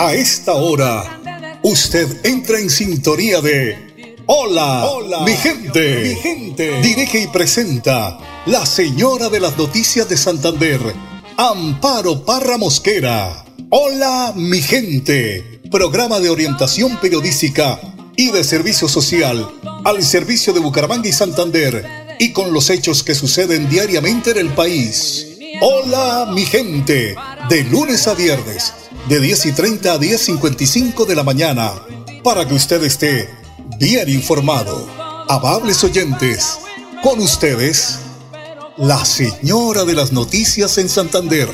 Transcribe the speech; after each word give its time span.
A 0.00 0.14
esta 0.14 0.54
hora, 0.54 1.20
usted 1.62 2.24
entra 2.24 2.60
en 2.60 2.70
sintonía 2.70 3.40
de 3.40 4.16
Hola, 4.26 4.84
Hola 4.86 5.24
mi 5.24 5.32
gente. 5.32 6.02
Mi 6.04 6.14
gente. 6.14 6.80
Dirige 6.82 7.22
y 7.22 7.26
presenta 7.26 8.16
la 8.46 8.64
señora 8.64 9.28
de 9.28 9.40
las 9.40 9.58
noticias 9.58 10.08
de 10.08 10.16
Santander, 10.16 10.80
Amparo 11.36 12.24
Parra 12.24 12.56
Mosquera. 12.58 13.44
Hola, 13.70 14.34
mi 14.36 14.62
gente. 14.62 15.62
Programa 15.68 16.20
de 16.20 16.30
orientación 16.30 16.96
periodística 17.00 17.80
y 18.14 18.30
de 18.30 18.44
servicio 18.44 18.88
social 18.88 19.50
al 19.84 20.04
servicio 20.04 20.52
de 20.52 20.60
Bucaramanga 20.60 21.08
y 21.08 21.12
Santander 21.12 21.84
y 22.20 22.32
con 22.32 22.52
los 22.52 22.70
hechos 22.70 23.02
que 23.02 23.16
suceden 23.16 23.68
diariamente 23.68 24.30
en 24.30 24.38
el 24.38 24.50
país. 24.50 25.27
Hola, 25.60 26.26
mi 26.32 26.44
gente. 26.44 27.16
De 27.48 27.64
lunes 27.64 28.06
a 28.06 28.14
viernes 28.14 28.72
de 29.08 29.20
10 29.20 29.46
y 29.46 29.52
30 29.52 29.92
a 29.92 29.98
10.55 29.98 31.06
de 31.06 31.16
la 31.16 31.24
mañana, 31.24 31.72
para 32.22 32.46
que 32.46 32.54
usted 32.54 32.82
esté 32.84 33.28
bien 33.78 34.08
informado. 34.08 34.86
Amables 35.28 35.82
oyentes, 35.82 36.58
con 37.02 37.18
ustedes, 37.20 37.98
la 38.76 39.04
señora 39.04 39.84
de 39.84 39.94
las 39.94 40.12
noticias 40.12 40.78
en 40.78 40.88
Santander, 40.88 41.48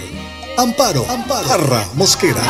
Amparo, 0.59 1.07
Amparo, 1.09 1.53
Arra 1.53 1.89
Mosquera. 1.95 2.43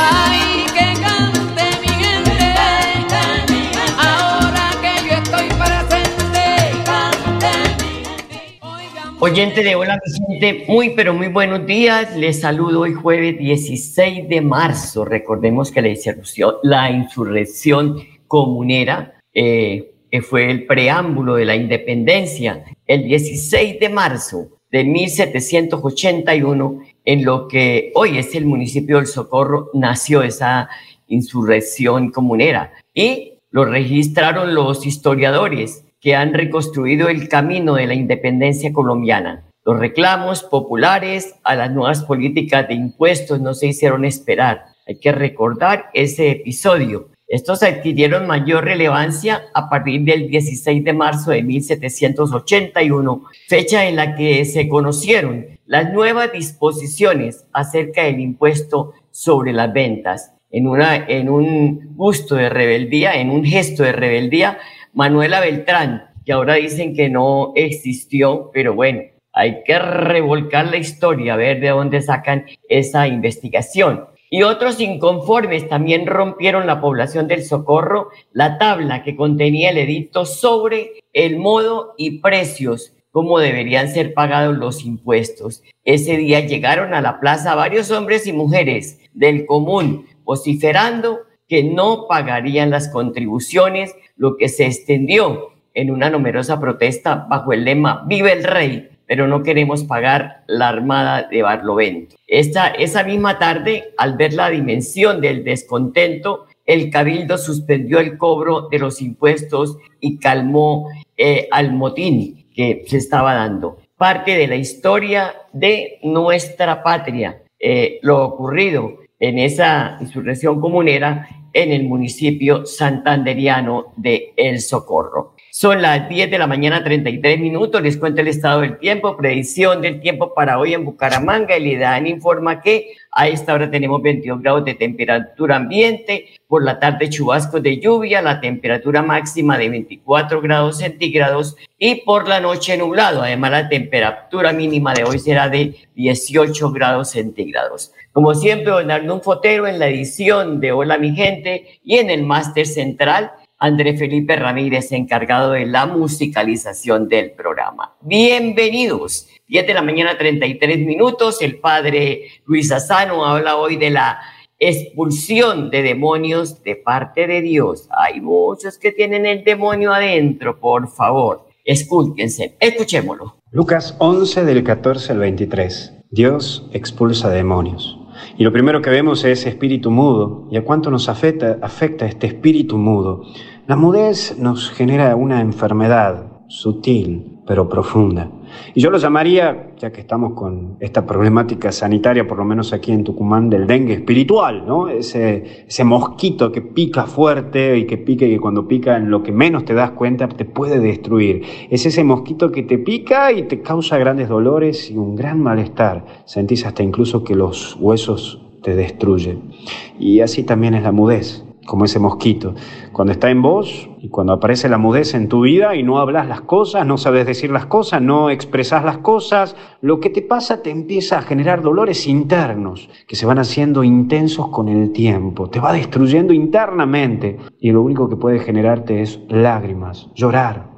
Oyente 9.27 9.65
de 9.65 9.75
Hola, 9.75 9.99
gente, 10.29 10.67
muy 10.69 10.91
pero 10.91 11.15
muy 11.15 11.29
buenos 11.29 11.65
días. 11.65 12.15
Les 12.15 12.43
saludo 12.43 12.81
hoy 12.81 12.93
jueves 12.93 13.39
16 13.39 14.29
de 14.29 14.43
marzo. 14.43 15.07
Recordemos 15.07 15.73
que 15.73 15.81
la 15.81 15.89
insurrección, 15.89 16.57
la 16.63 16.91
insurrección 16.91 18.03
comunera 18.29 19.15
eh, 19.33 19.95
fue 20.29 20.51
el 20.51 20.67
preámbulo 20.67 21.37
de 21.37 21.47
la 21.47 21.57
independencia. 21.57 22.65
El 22.87 23.05
16 23.05 23.81
de 23.81 23.89
marzo 23.89 24.49
de 24.71 24.85
1781, 24.85 26.83
en 27.07 27.25
lo 27.25 27.49
que 27.49 27.93
hoy 27.95 28.19
es 28.19 28.35
el 28.35 28.45
municipio 28.45 28.99
del 28.99 29.07
Socorro, 29.07 29.71
nació 29.73 30.23
esa 30.23 30.69
insurrección 31.09 32.11
comunera 32.11 32.75
y 32.93 33.39
lo 33.51 33.65
registraron 33.65 34.55
los 34.55 34.85
historiadores 34.85 35.84
que 36.05 36.15
han 36.15 36.35
reconstruido 36.35 37.09
el 37.09 37.31
camino 37.31 37.77
de 37.77 37.87
la 37.87 37.95
independencia 37.95 38.75
colombiana. 38.75 39.43
Los 39.65 39.79
reclamos 39.79 40.43
populares 40.43 41.37
a 41.43 41.55
las 41.55 41.71
nuevas 41.71 42.05
políticas 42.05 42.69
de 42.69 42.75
impuestos 42.75 43.41
no 43.41 43.55
se 43.55 43.69
hicieron 43.69 44.05
esperar. 44.05 44.67
Hay 44.87 44.97
que 44.97 45.13
recordar 45.13 45.87
ese 45.95 46.31
episodio. 46.31 47.09
Estos 47.27 47.63
adquirieron 47.63 48.27
mayor 48.27 48.65
relevancia 48.65 49.45
a 49.55 49.71
partir 49.71 50.03
del 50.03 50.29
16 50.29 50.85
de 50.85 50.93
marzo 50.93 51.31
de 51.31 51.43
1781, 51.43 53.25
fecha 53.49 53.87
en 53.87 53.97
la 53.97 54.15
que 54.15 54.45
se 54.45 54.69
conocieron 54.69 55.47
las 55.65 55.91
nuevas 55.91 56.31
disposiciones 56.33 57.47
acerca 57.55 58.03
del 58.03 58.21
impuesto 58.21 58.93
sobre 59.11 59.55
las 59.55 59.73
ventas. 59.73 60.33
En, 60.51 60.69
una, 60.69 60.97
en 61.09 61.31
un 61.31 61.97
gusto 61.97 62.35
de 62.35 62.51
rebeldía, 62.51 63.15
en 63.15 63.31
un 63.31 63.43
gesto 63.43 63.83
de 63.83 63.93
rebeldía, 63.93 64.59
Manuela 64.95 65.41
Beltrán, 65.41 66.05
que 66.25 66.33
ahora 66.33 66.55
dicen 66.55 66.95
que 66.95 67.09
no 67.11 67.53
existió, 67.57 68.51
pero 68.55 68.75
bueno, 68.75 69.03
hay 69.33 69.65
que 69.65 69.77
revolcar 69.77 70.69
la 70.69 70.77
historia, 70.77 71.35
a 71.35 71.37
ver 71.37 71.61
de 71.61 71.71
dónde 71.71 72.01
sacan 72.01 72.47
esa 72.69 73.09
investigación. 73.09 74.05
Y 74.31 74.45
otros 74.45 74.81
inconformes 74.81 75.69
también 75.69 76.07
rompieron 76.07 76.69
la 76.69 76.81
población 76.81 77.27
del 77.27 77.43
Socorro 77.43 78.11
la 78.33 78.59
tabla 78.59 79.03
que 79.03 79.17
contenía 79.17 79.71
el 79.71 79.79
edicto 79.79 80.25
sobre 80.25 80.93
el 81.13 81.39
modo 81.39 81.95
y 81.99 82.21
precios, 82.21 82.95
cómo 83.11 83.41
deberían 83.41 83.89
ser 83.89 84.15
pagados 84.15 84.57
los 84.57 84.85
impuestos. 84.85 85.65
Ese 85.85 86.17
día 86.17 86.41
llegaron 86.41 86.95
a 86.95 87.01
la 87.01 87.19
plaza 87.19 87.57
varios 87.57 87.91
hombres 87.91 88.29
y 88.29 88.33
mujeres 88.33 89.01
del 89.13 89.45
común 89.45 90.07
vociferando 90.23 91.21
que 91.49 91.65
no 91.65 92.07
pagarían 92.09 92.71
las 92.71 92.89
contribuciones 92.89 93.95
lo 94.17 94.37
que 94.37 94.49
se 94.49 94.67
extendió 94.67 95.51
en 95.75 95.91
una 95.91 96.11
numerosa 96.11 96.61
protesta 96.61 97.27
bajo 97.29 97.53
el 97.53 97.65
lema 97.65 98.05
Vive 98.07 98.33
el 98.33 98.45
Rey, 98.45 98.89
pero 99.07 99.27
no 99.27 99.43
queremos 99.43 99.85
pagar 99.85 100.45
la 100.47 100.69
armada 100.69 101.29
de 101.31 101.43
Barlovento. 101.43 102.17
Esta, 102.27 102.69
esa 102.69 103.05
misma 103.05 103.39
tarde, 103.39 103.93
al 103.99 104.17
ver 104.17 104.33
la 104.33 104.51
dimensión 104.51 105.21
del 105.21 105.45
descontento, 105.45 106.47
el 106.65 106.91
cabildo 106.91 107.37
suspendió 107.37 107.99
el 107.99 108.17
cobro 108.17 108.69
de 108.71 108.79
los 108.79 109.03
impuestos 109.03 109.77
y 110.01 110.19
calmó 110.19 110.89
eh, 111.17 111.49
al 111.51 111.73
motín 111.73 112.47
que 112.55 112.85
se 112.87 112.97
estaba 112.97 113.35
dando. 113.35 113.79
Parte 113.97 114.37
de 114.37 114.47
la 114.47 114.57
historia 114.57 115.35
de 115.53 115.99
nuestra 116.03 116.83
patria, 116.83 117.43
eh, 117.59 117.99
lo 118.03 118.25
ocurrido 118.25 119.04
en 119.19 119.39
esa 119.39 119.97
insurrección 120.01 120.61
comunera 120.61 121.29
en 121.53 121.71
el 121.71 121.85
municipio 121.85 122.67
santanderiano 122.67 123.93
de 123.97 124.35
El 124.37 124.61
Socorro. 124.61 125.34
Son 125.57 125.81
las 125.81 126.09
10 126.09 126.33
de 126.33 126.39
la 126.39 126.49
mañana, 126.49 126.83
33 126.83 127.39
minutos. 127.39 127.81
Les 127.81 127.97
cuento 127.97 128.21
el 128.21 128.27
estado 128.27 128.63
del 128.63 128.77
tiempo, 128.77 129.17
predicción 129.17 129.81
del 129.83 130.01
tiempo 130.01 130.35
para 130.35 130.59
hoy 130.59 130.75
en 130.75 130.85
Bucaramanga. 130.85 131.55
El 131.55 131.69
IDAN 131.69 132.09
informa 132.09 132.61
que 132.61 132.97
a 133.13 133.29
esta 133.29 133.55
hora 133.55 133.71
tenemos 133.71 134.03
22 134.03 134.43
grados 134.43 134.65
de 134.65 134.75
temperatura 134.75 135.55
ambiente. 135.55 136.27
Por 136.49 136.65
la 136.65 136.81
tarde, 136.81 137.09
chubascos 137.09 137.63
de 137.63 137.79
lluvia, 137.79 138.21
la 138.21 138.41
temperatura 138.41 139.01
máxima 139.03 139.57
de 139.57 139.69
24 139.69 140.41
grados 140.41 140.79
centígrados. 140.79 141.55
Y 141.79 142.03
por 142.05 142.27
la 142.27 142.41
noche, 142.41 142.77
nublado. 142.77 143.23
Además, 143.23 143.53
la 143.53 143.69
temperatura 143.69 144.53
mínima 144.53 144.93
de 144.93 145.05
hoy 145.05 145.21
será 145.21 145.49
de 145.49 145.77
18 145.95 146.73
grados 146.73 147.11
centígrados. 147.11 147.93
Como 148.11 148.35
siempre, 148.35 148.73
don 148.73 149.11
un 149.11 149.23
Fotero 149.23 149.69
en 149.69 149.79
la 149.79 149.87
edición 149.87 150.59
de 150.59 150.73
Hola 150.73 150.99
mi 150.99 151.15
gente 151.15 151.79
y 151.85 151.99
en 151.99 152.11
el 152.11 152.25
máster 152.25 152.67
central, 152.67 153.31
André 153.59 153.97
Felipe 153.97 154.37
Ramírez, 154.37 154.91
encargado 154.93 155.53
de 155.53 155.65
la 155.65 155.87
musicalización 155.87 157.09
del 157.09 157.31
programa. 157.31 157.95
Bienvenidos. 158.01 159.29
10 159.47 159.67
de 159.67 159.75
la 159.75 159.83
mañana, 159.83 160.19
33 160.19 160.81
minutos. 160.81 161.41
El 161.41 161.61
padre 161.61 162.29
Luis 162.47 162.73
Asano 162.73 163.25
habla 163.25 163.57
hoy 163.57 163.77
de 163.77 163.91
la 163.91 164.21
expulsión 164.59 165.71
de 165.71 165.83
demonios 165.83 166.63
de 166.63 166.77
parte 166.77 167.27
de 167.27 167.43
Dios. 167.43 167.89
Hay 167.91 168.21
muchos 168.21 168.77
que 168.77 168.93
tienen 168.93 169.25
el 169.25 169.45
demonio 169.45 169.93
adentro, 169.93 170.59
por 170.59 170.89
favor. 170.89 171.47
Escúlquense, 171.65 172.57
escuchémoslo. 172.59 173.37
Lucas 173.53 173.95
11 173.99 174.45
del 174.45 174.65
14 174.65 175.13
al 175.13 175.19
23. 175.19 175.93
Dios 176.11 176.69
expulsa 176.73 177.31
demonios. 177.31 177.99
Y 178.37 178.43
lo 178.43 178.53
primero 178.53 178.83
que 178.83 178.91
vemos 178.91 179.25
es 179.25 179.47
espíritu 179.47 179.91
mudo. 179.91 180.49
¿Y 180.51 180.57
a 180.57 180.65
cuánto 180.65 180.91
nos 180.91 181.09
afecta, 181.09 181.59
afecta 181.63 182.07
este 182.07 182.27
espíritu 182.27 182.79
mudo? 182.79 183.23
La 183.67 183.77
mudez 183.77 184.39
nos 184.39 184.71
genera 184.71 185.15
una 185.15 185.41
enfermedad 185.41 186.27
sutil, 186.49 187.41
pero 187.47 187.69
profunda. 187.69 188.31
Y 188.75 188.81
yo 188.81 188.91
lo 188.91 188.99
llamaría, 188.99 189.74
que 189.93 190.01
estamos 190.01 190.35
con 190.35 190.77
esta 190.81 191.07
problemática 191.07 191.73
sanitaria, 191.73 192.27
por 192.27 192.39
lo 192.39 192.45
menos 192.45 192.73
aquí 192.73 192.93
en 192.93 193.05
Tucumán, 193.05 193.51
del 193.51 193.67
dengue 193.67 193.95
espiritual, 193.95 194.67
¿no? 194.67 194.89
Ese, 194.89 195.65
ese 195.67 195.85
mosquito 195.85 196.53
que 196.53 196.63
pica 196.63 197.05
fuerte 197.05 197.79
y 197.79 197.87
que 197.87 197.99
pica 197.99 198.25
y 198.25 198.31
que 198.31 198.41
cuando 198.41 198.69
pica 198.69 198.97
en 198.97 199.11
lo 199.11 199.23
que 199.23 199.33
menos 199.33 199.65
te 199.65 199.75
das 199.75 199.93
cuenta 199.93 200.29
te 200.29 200.45
puede 200.45 200.81
destruir. 200.81 201.43
Es 201.71 201.87
ese 201.87 202.05
mosquito 202.05 202.51
que 202.51 202.63
te 202.63 202.79
pica 202.79 203.33
y 203.33 203.45
te 203.45 203.61
causa 203.61 203.99
grandes 203.99 204.29
dolores 204.29 204.91
y 204.91 204.97
un 204.97 205.17
gran 205.17 205.41
malestar. 205.41 206.05
Sentís 206.25 206.67
hasta 206.67 206.83
incluso 206.83 207.25
que 207.25 207.35
los 207.35 207.77
huesos 207.81 208.41
te 208.63 208.75
destruyen. 208.75 209.51
Y 209.99 210.21
así 210.21 210.43
también 210.43 210.75
es 210.75 210.83
la 210.83 210.93
mudez 210.93 211.45
como 211.67 211.85
ese 211.85 211.99
mosquito. 211.99 212.55
Cuando 212.93 213.13
está 213.13 213.31
en 213.31 213.43
vos 213.43 213.89
y 214.01 214.09
cuando 214.09 214.33
aparece 214.33 214.69
la 214.69 214.79
mudez 214.79 215.15
en 215.15 215.29
tu 215.29 215.43
vida 215.43 215.75
y 215.75 215.83
no 215.83 215.99
hablas 215.99 216.29
las 216.29 216.43
cosas, 216.43 216.87
no 216.87 216.99
sabes 216.99 217.27
decir 217.27 217.51
las 217.51 217.67
cosas, 217.67 218.03
no 218.03 218.31
expresas 218.31 218.85
las 218.85 218.99
cosas, 218.99 219.57
lo 219.81 220.01
que 220.01 220.11
te 220.11 220.23
pasa 220.23 220.63
te 220.63 220.71
empieza 220.71 221.19
a 221.19 221.23
generar 221.23 221.63
dolores 221.63 222.07
internos 222.07 222.89
que 223.07 223.17
se 223.17 223.27
van 223.27 223.39
haciendo 223.39 223.85
intensos 223.85 224.49
con 224.49 224.69
el 224.69 224.93
tiempo, 224.93 225.49
te 225.49 225.61
va 225.61 225.73
destruyendo 225.73 226.33
internamente 226.33 227.39
y 227.59 227.71
lo 227.71 227.83
único 227.83 228.09
que 228.09 228.17
puede 228.17 228.39
generarte 228.41 229.01
es 229.01 229.21
lágrimas, 229.29 230.11
llorar. 230.15 230.71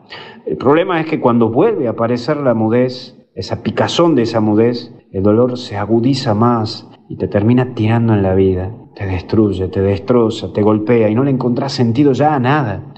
El 0.46 0.56
problema 0.56 1.00
es 1.00 1.06
que 1.06 1.20
cuando 1.20 1.50
vuelve 1.50 1.88
a 1.88 1.90
aparecer 1.90 2.36
la 2.36 2.54
mudez, 2.54 3.16
esa 3.34 3.62
picazón 3.62 4.14
de 4.14 4.22
esa 4.22 4.40
mudez, 4.40 4.92
el 5.12 5.22
dolor 5.22 5.58
se 5.58 5.76
agudiza 5.76 6.34
más 6.34 6.88
y 7.08 7.16
te 7.16 7.28
termina 7.28 7.74
tirando 7.74 8.14
en 8.14 8.22
la 8.22 8.34
vida 8.34 8.72
te 8.96 9.06
destruye, 9.06 9.68
te 9.68 9.82
destroza, 9.82 10.52
te 10.54 10.62
golpea 10.62 11.10
y 11.10 11.14
no 11.14 11.22
le 11.22 11.30
encontrás 11.30 11.72
sentido 11.72 12.12
ya 12.12 12.34
a 12.34 12.40
nada. 12.40 12.94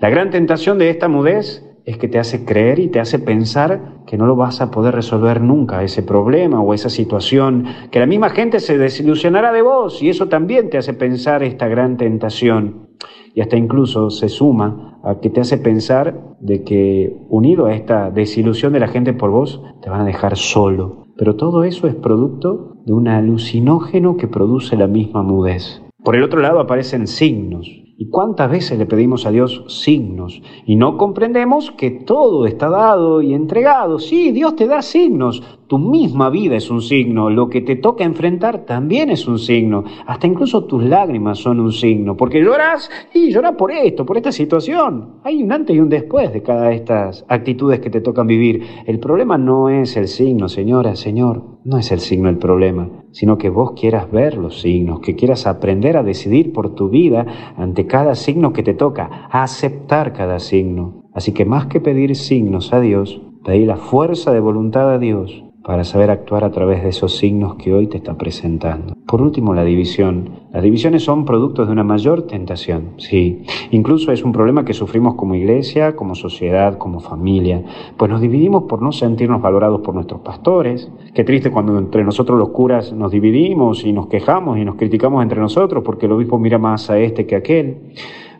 La 0.00 0.08
gran 0.08 0.30
tentación 0.30 0.78
de 0.78 0.88
esta 0.88 1.06
mudez 1.06 1.62
es 1.84 1.98
que 1.98 2.08
te 2.08 2.18
hace 2.18 2.46
creer 2.46 2.78
y 2.78 2.88
te 2.88 2.98
hace 2.98 3.18
pensar 3.18 3.98
que 4.06 4.16
no 4.16 4.26
lo 4.26 4.36
vas 4.36 4.62
a 4.62 4.70
poder 4.70 4.94
resolver 4.94 5.42
nunca, 5.42 5.82
ese 5.82 6.02
problema 6.02 6.62
o 6.62 6.72
esa 6.72 6.88
situación, 6.88 7.66
que 7.90 8.00
la 8.00 8.06
misma 8.06 8.30
gente 8.30 8.58
se 8.58 8.78
desilusionará 8.78 9.52
de 9.52 9.60
vos 9.60 10.02
y 10.02 10.08
eso 10.08 10.28
también 10.28 10.70
te 10.70 10.78
hace 10.78 10.94
pensar 10.94 11.42
esta 11.42 11.68
gran 11.68 11.98
tentación 11.98 12.88
y 13.34 13.42
hasta 13.42 13.56
incluso 13.56 14.08
se 14.08 14.30
suma 14.30 14.98
a 15.04 15.20
que 15.20 15.28
te 15.28 15.42
hace 15.42 15.58
pensar 15.58 16.36
de 16.40 16.62
que 16.62 17.14
unido 17.28 17.66
a 17.66 17.74
esta 17.74 18.10
desilusión 18.10 18.72
de 18.72 18.80
la 18.80 18.88
gente 18.88 19.12
por 19.12 19.30
vos, 19.30 19.60
te 19.82 19.90
van 19.90 20.00
a 20.00 20.04
dejar 20.06 20.36
solo. 20.36 21.04
Pero 21.18 21.36
todo 21.36 21.64
eso 21.64 21.86
es 21.86 21.94
producto 21.94 22.73
de 22.84 22.92
un 22.92 23.08
alucinógeno 23.08 24.16
que 24.16 24.28
produce 24.28 24.76
la 24.76 24.86
misma 24.86 25.22
mudez. 25.22 25.82
Por 26.02 26.16
el 26.16 26.22
otro 26.22 26.40
lado 26.40 26.60
aparecen 26.60 27.06
signos, 27.06 27.66
¿Y 27.96 28.08
cuántas 28.08 28.50
veces 28.50 28.76
le 28.76 28.86
pedimos 28.86 29.24
a 29.24 29.30
Dios 29.30 29.64
signos? 29.68 30.42
Y 30.66 30.74
no 30.74 30.96
comprendemos 30.96 31.70
que 31.70 31.92
todo 31.92 32.44
está 32.44 32.68
dado 32.68 33.22
y 33.22 33.34
entregado. 33.34 34.00
Sí, 34.00 34.32
Dios 34.32 34.56
te 34.56 34.66
da 34.66 34.82
signos, 34.82 35.44
tu 35.66 35.78
misma 35.78 36.30
vida 36.30 36.56
es 36.56 36.70
un 36.70 36.82
signo, 36.82 37.30
lo 37.30 37.48
que 37.48 37.60
te 37.60 37.76
toca 37.76 38.04
enfrentar 38.04 38.64
también 38.66 39.10
es 39.10 39.26
un 39.26 39.38
signo, 39.38 39.84
hasta 40.06 40.26
incluso 40.26 40.64
tus 40.64 40.82
lágrimas 40.84 41.38
son 41.38 41.60
un 41.60 41.72
signo, 41.72 42.16
porque 42.16 42.42
lloras 42.42 42.90
y 43.12 43.30
lloras 43.30 43.54
por 43.56 43.72
esto, 43.72 44.04
por 44.04 44.16
esta 44.16 44.32
situación. 44.32 45.20
Hay 45.24 45.42
un 45.42 45.52
antes 45.52 45.74
y 45.74 45.80
un 45.80 45.88
después 45.88 46.32
de 46.32 46.42
cada 46.42 46.68
de 46.68 46.76
estas 46.76 47.24
actitudes 47.28 47.80
que 47.80 47.90
te 47.90 48.00
tocan 48.00 48.26
vivir. 48.26 48.62
El 48.86 48.98
problema 48.98 49.38
no 49.38 49.68
es 49.68 49.96
el 49.96 50.08
signo, 50.08 50.48
señora, 50.48 50.96
señor, 50.96 51.58
no 51.64 51.78
es 51.78 51.90
el 51.92 52.00
signo 52.00 52.28
el 52.28 52.38
problema, 52.38 52.90
sino 53.12 53.38
que 53.38 53.48
vos 53.48 53.72
quieras 53.72 54.10
ver 54.10 54.36
los 54.36 54.60
signos, 54.60 55.00
que 55.00 55.16
quieras 55.16 55.46
aprender 55.46 55.96
a 55.96 56.02
decidir 56.02 56.52
por 56.52 56.74
tu 56.74 56.88
vida 56.88 57.26
ante 57.56 57.86
cada 57.86 58.14
signo 58.14 58.52
que 58.52 58.62
te 58.62 58.74
toca, 58.74 59.28
a 59.30 59.42
aceptar 59.42 60.12
cada 60.12 60.38
signo. 60.40 61.04
Así 61.14 61.32
que 61.32 61.44
más 61.44 61.66
que 61.66 61.80
pedir 61.80 62.16
signos 62.16 62.72
a 62.72 62.80
Dios, 62.80 63.22
pedí 63.44 63.64
la 63.64 63.76
fuerza 63.76 64.32
de 64.32 64.40
voluntad 64.40 64.90
a 64.90 64.98
Dios 64.98 65.44
para 65.64 65.82
saber 65.82 66.10
actuar 66.10 66.44
a 66.44 66.50
través 66.50 66.82
de 66.82 66.90
esos 66.90 67.16
signos 67.16 67.54
que 67.56 67.72
hoy 67.72 67.86
te 67.86 67.96
está 67.96 68.14
presentando. 68.18 68.94
Por 69.06 69.22
último, 69.22 69.54
la 69.54 69.64
división. 69.64 70.44
Las 70.52 70.62
divisiones 70.62 71.02
son 71.02 71.24
productos 71.24 71.66
de 71.66 71.72
una 71.72 71.82
mayor 71.82 72.22
tentación, 72.26 72.92
sí. 72.98 73.42
Incluso 73.70 74.12
es 74.12 74.22
un 74.22 74.32
problema 74.32 74.64
que 74.64 74.74
sufrimos 74.74 75.14
como 75.14 75.34
iglesia, 75.34 75.96
como 75.96 76.14
sociedad, 76.14 76.76
como 76.76 77.00
familia, 77.00 77.62
pues 77.96 78.10
nos 78.10 78.20
dividimos 78.20 78.64
por 78.64 78.82
no 78.82 78.92
sentirnos 78.92 79.40
valorados 79.40 79.80
por 79.80 79.94
nuestros 79.94 80.20
pastores. 80.20 80.90
Qué 81.14 81.24
triste 81.24 81.50
cuando 81.50 81.78
entre 81.78 82.04
nosotros 82.04 82.38
los 82.38 82.50
curas 82.50 82.92
nos 82.92 83.10
dividimos 83.10 83.84
y 83.84 83.92
nos 83.92 84.08
quejamos 84.08 84.58
y 84.58 84.64
nos 84.64 84.76
criticamos 84.76 85.22
entre 85.22 85.40
nosotros 85.40 85.82
porque 85.84 86.06
el 86.06 86.12
obispo 86.12 86.38
mira 86.38 86.58
más 86.58 86.90
a 86.90 86.98
este 86.98 87.26
que 87.26 87.36
a 87.36 87.38
aquel 87.38 87.78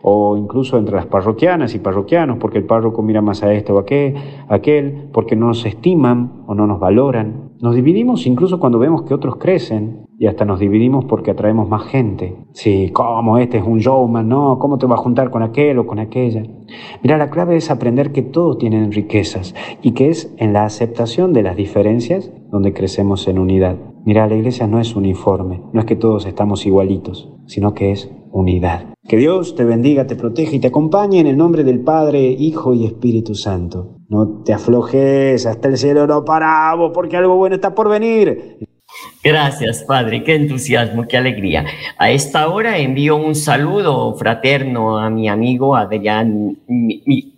o 0.07 0.37
incluso 0.37 0.77
entre 0.77 0.95
las 0.95 1.07
parroquianas 1.07 1.73
y 1.73 1.79
parroquianos, 1.79 2.37
porque 2.37 2.59
el 2.59 2.65
párroco 2.65 3.01
mira 3.01 3.23
más 3.23 3.41
a 3.41 3.51
este 3.51 3.71
o 3.71 3.79
a 3.79 3.81
aquel, 3.81 4.13
aquel, 4.49 5.09
porque 5.11 5.35
no 5.35 5.47
nos 5.47 5.65
estiman 5.65 6.43
o 6.45 6.53
no 6.53 6.67
nos 6.67 6.79
valoran. 6.79 7.53
Nos 7.59 7.73
dividimos 7.73 8.27
incluso 8.27 8.59
cuando 8.59 8.77
vemos 8.77 9.01
que 9.01 9.15
otros 9.15 9.37
crecen 9.37 10.05
y 10.19 10.27
hasta 10.27 10.45
nos 10.45 10.59
dividimos 10.59 11.05
porque 11.05 11.31
atraemos 11.31 11.67
más 11.67 11.85
gente. 11.85 12.37
Sí, 12.51 12.91
¿cómo 12.93 13.39
este 13.39 13.57
es 13.57 13.63
un 13.65 13.79
showman? 13.79 14.29
No, 14.29 14.59
¿cómo 14.59 14.77
te 14.77 14.85
va 14.85 14.93
a 14.93 14.99
juntar 14.99 15.31
con 15.31 15.41
aquel 15.41 15.79
o 15.79 15.87
con 15.87 15.97
aquella? 15.97 16.43
Mira, 17.01 17.17
la 17.17 17.31
clave 17.31 17.55
es 17.55 17.71
aprender 17.71 18.11
que 18.11 18.21
todos 18.21 18.59
tienen 18.59 18.91
riquezas 18.91 19.55
y 19.81 19.93
que 19.93 20.09
es 20.09 20.35
en 20.37 20.53
la 20.53 20.65
aceptación 20.65 21.33
de 21.33 21.41
las 21.41 21.55
diferencias 21.55 22.31
donde 22.51 22.73
crecemos 22.73 23.27
en 23.27 23.39
unidad. 23.39 23.77
Mira, 24.05 24.27
la 24.27 24.35
iglesia 24.35 24.67
no 24.67 24.79
es 24.79 24.95
uniforme, 24.95 25.63
no 25.73 25.79
es 25.79 25.87
que 25.87 25.95
todos 25.95 26.27
estamos 26.27 26.67
igualitos, 26.67 27.33
sino 27.47 27.73
que 27.73 27.91
es 27.91 28.11
unidad. 28.35 28.93
Que 29.07 29.17
Dios 29.17 29.55
te 29.55 29.63
bendiga, 29.63 30.07
te 30.07 30.15
protege 30.15 30.57
y 30.57 30.59
te 30.59 30.67
acompañe 30.67 31.19
en 31.19 31.27
el 31.27 31.37
nombre 31.37 31.63
del 31.63 31.79
Padre, 31.79 32.19
Hijo 32.19 32.73
y 32.73 32.85
Espíritu 32.85 33.33
Santo. 33.33 33.97
No 34.09 34.43
te 34.43 34.53
aflojes, 34.53 35.45
hasta 35.45 35.69
el 35.69 35.77
cielo 35.77 36.05
no 36.05 36.25
paramos, 36.25 36.91
porque 36.93 37.17
algo 37.17 37.37
bueno 37.37 37.55
está 37.55 37.73
por 37.73 37.89
venir. 37.89 38.57
Gracias, 39.23 39.83
Padre, 39.83 40.23
qué 40.23 40.35
entusiasmo, 40.35 41.07
qué 41.07 41.17
alegría. 41.17 41.65
A 41.97 42.11
esta 42.11 42.49
hora 42.49 42.77
envío 42.77 43.15
un 43.15 43.35
saludo 43.35 44.13
fraterno 44.15 44.99
a 44.99 45.09
mi 45.09 45.29
amigo 45.29 45.75
Adrián, 45.75 46.57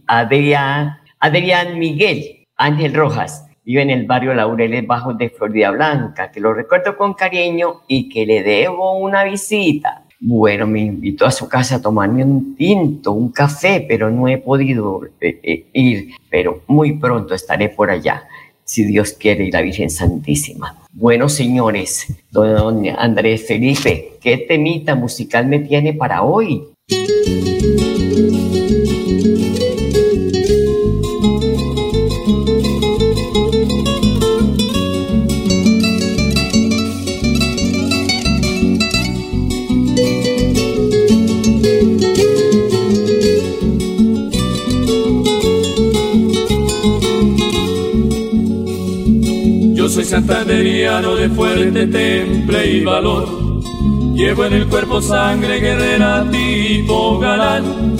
Adrián, 0.08 0.98
Adrián 1.20 1.80
Miguel 1.80 2.48
Ángel 2.58 2.94
Rojas. 2.96 3.46
Vive 3.64 3.82
en 3.82 3.90
el 3.92 4.06
barrio 4.06 4.34
Laureles 4.34 4.88
Bajos 4.88 5.18
de 5.18 5.30
Florida 5.30 5.72
Blanca, 5.72 6.32
que 6.32 6.40
lo 6.40 6.54
recuerdo 6.54 6.98
con 6.98 7.14
cariño 7.14 7.82
y 7.88 8.10
que 8.10 8.26
le 8.26 8.42
debo 8.42 8.98
una 8.98 9.26
visita. 9.26 10.07
Bueno, 10.20 10.66
me 10.66 10.82
invitó 10.82 11.26
a 11.26 11.32
su 11.32 11.48
casa 11.48 11.76
a 11.76 11.82
tomarme 11.82 12.24
un 12.24 12.56
tinto, 12.56 13.12
un 13.12 13.32
café, 13.32 13.86
pero 13.88 14.10
no 14.10 14.28
he 14.28 14.40
podido 14.40 15.02
eh, 15.22 15.40
eh, 15.44 15.66
ir, 15.74 16.10
pero 16.30 16.64
muy 16.68 16.98
pronto 16.98 17.36
estaré 17.36 17.70
por 17.70 17.92
allá, 17.92 18.24
si 18.64 18.84
Dios 18.84 19.14
quiere, 19.14 19.46
y 19.46 19.52
la 19.52 19.62
Virgen 19.62 19.92
Santísima. 19.92 20.76
Bueno, 20.92 21.30
señores, 21.30 22.08
don 22.32 22.84
Andrés 22.98 23.46
Felipe, 23.46 24.14
¿qué 24.20 24.38
temita 24.38 24.96
musical 24.96 25.46
me 25.46 25.60
tiene 25.60 25.94
para 25.94 26.24
hoy? 26.24 26.64
Santanderiano 50.08 51.16
de 51.16 51.28
fuerte 51.30 51.86
temple 51.86 52.72
y 52.72 52.84
valor. 52.86 53.28
Llevo 54.16 54.46
en 54.46 54.54
el 54.54 54.68
cuerpo 54.68 55.02
sangre 55.02 55.60
guerrera 55.60 56.26
tipo 56.32 57.20
galán, 57.20 57.96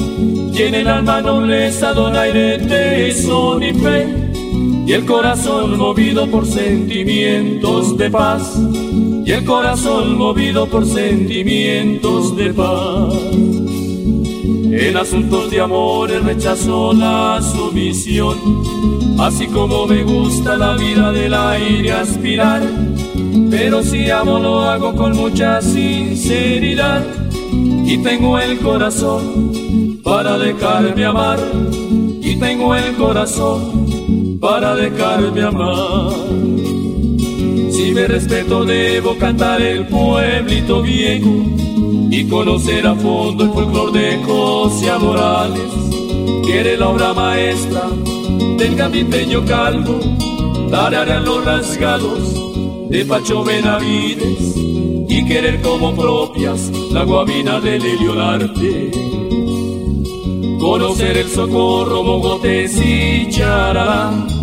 y 0.54 0.62
en 0.62 0.76
el 0.76 0.88
alma 0.88 1.22
nobleza 1.22 1.94
donaire, 1.94 2.60
tesón 2.60 3.62
y 3.62 3.74
fe, 3.74 4.08
y 4.88 4.94
el 4.94 5.06
corazón 5.06 5.78
movido 5.78 6.28
por 6.28 6.48
sentimientos 6.48 7.98
de 7.98 8.10
paz, 8.10 8.58
y 9.26 9.32
el 9.32 9.44
corazón 9.44 10.18
movido 10.18 10.66
por 10.66 10.86
sentimientos 10.86 12.38
de 12.38 12.54
paz. 12.54 13.57
En 14.80 14.96
asuntos 14.96 15.50
de 15.50 15.60
amores 15.60 16.24
rechazo 16.24 16.94
la 16.94 17.42
sumisión, 17.42 18.38
así 19.20 19.48
como 19.48 19.88
me 19.88 20.04
gusta 20.04 20.56
la 20.56 20.76
vida 20.76 21.12
del 21.12 21.34
aire 21.34 21.94
aspirar. 21.94 22.62
Pero 23.50 23.82
si 23.82 24.12
amo 24.12 24.38
lo 24.38 24.62
hago 24.62 24.96
con 24.96 25.18
mucha 25.18 25.64
sinceridad 25.64 27.04
y 27.52 27.98
tengo 28.04 28.38
el 28.38 28.60
corazón 28.60 30.00
para 30.04 30.38
dejarme 30.38 31.06
amar 31.06 31.40
y 32.22 32.36
tengo 32.36 32.76
el 32.76 32.94
corazón 32.98 34.38
para 34.40 34.76
dejarme 34.76 35.42
amar. 35.42 36.14
Si 37.72 37.94
me 37.96 38.06
respeto 38.06 38.64
debo 38.64 39.18
cantar 39.18 39.60
el 39.60 39.88
pueblito 39.88 40.84
viejo 40.84 41.67
y 42.10 42.28
conocer 42.28 42.86
a 42.88 42.96
fondo 42.96 43.44
el 43.44 43.52
folclor 43.52 43.92
de 43.92 44.18
José 44.24 44.92
Morales, 45.00 45.72
que 46.46 46.78
la 46.78 46.90
obra 46.90 47.14
maestra 47.14 47.84
del 48.58 48.76
gambiteño 48.76 49.46
calvo, 49.46 50.00
tararear 50.70 51.22
los 51.22 51.44
rasgados 51.44 52.90
de 52.90 53.06
Pacho 53.06 53.44
Benavides 53.44 54.56
y 55.10 55.26
querer 55.26 55.62
como 55.62 55.96
propias 55.96 56.72
la 56.92 57.04
guabina 57.04 57.60
de 57.60 57.80
Lelio 57.80 58.14
Conocer 60.60 61.18
el 61.18 61.30
socorro, 61.30 62.04
mogotes 62.04 62.78
y 62.84 63.30
charán 63.30 64.37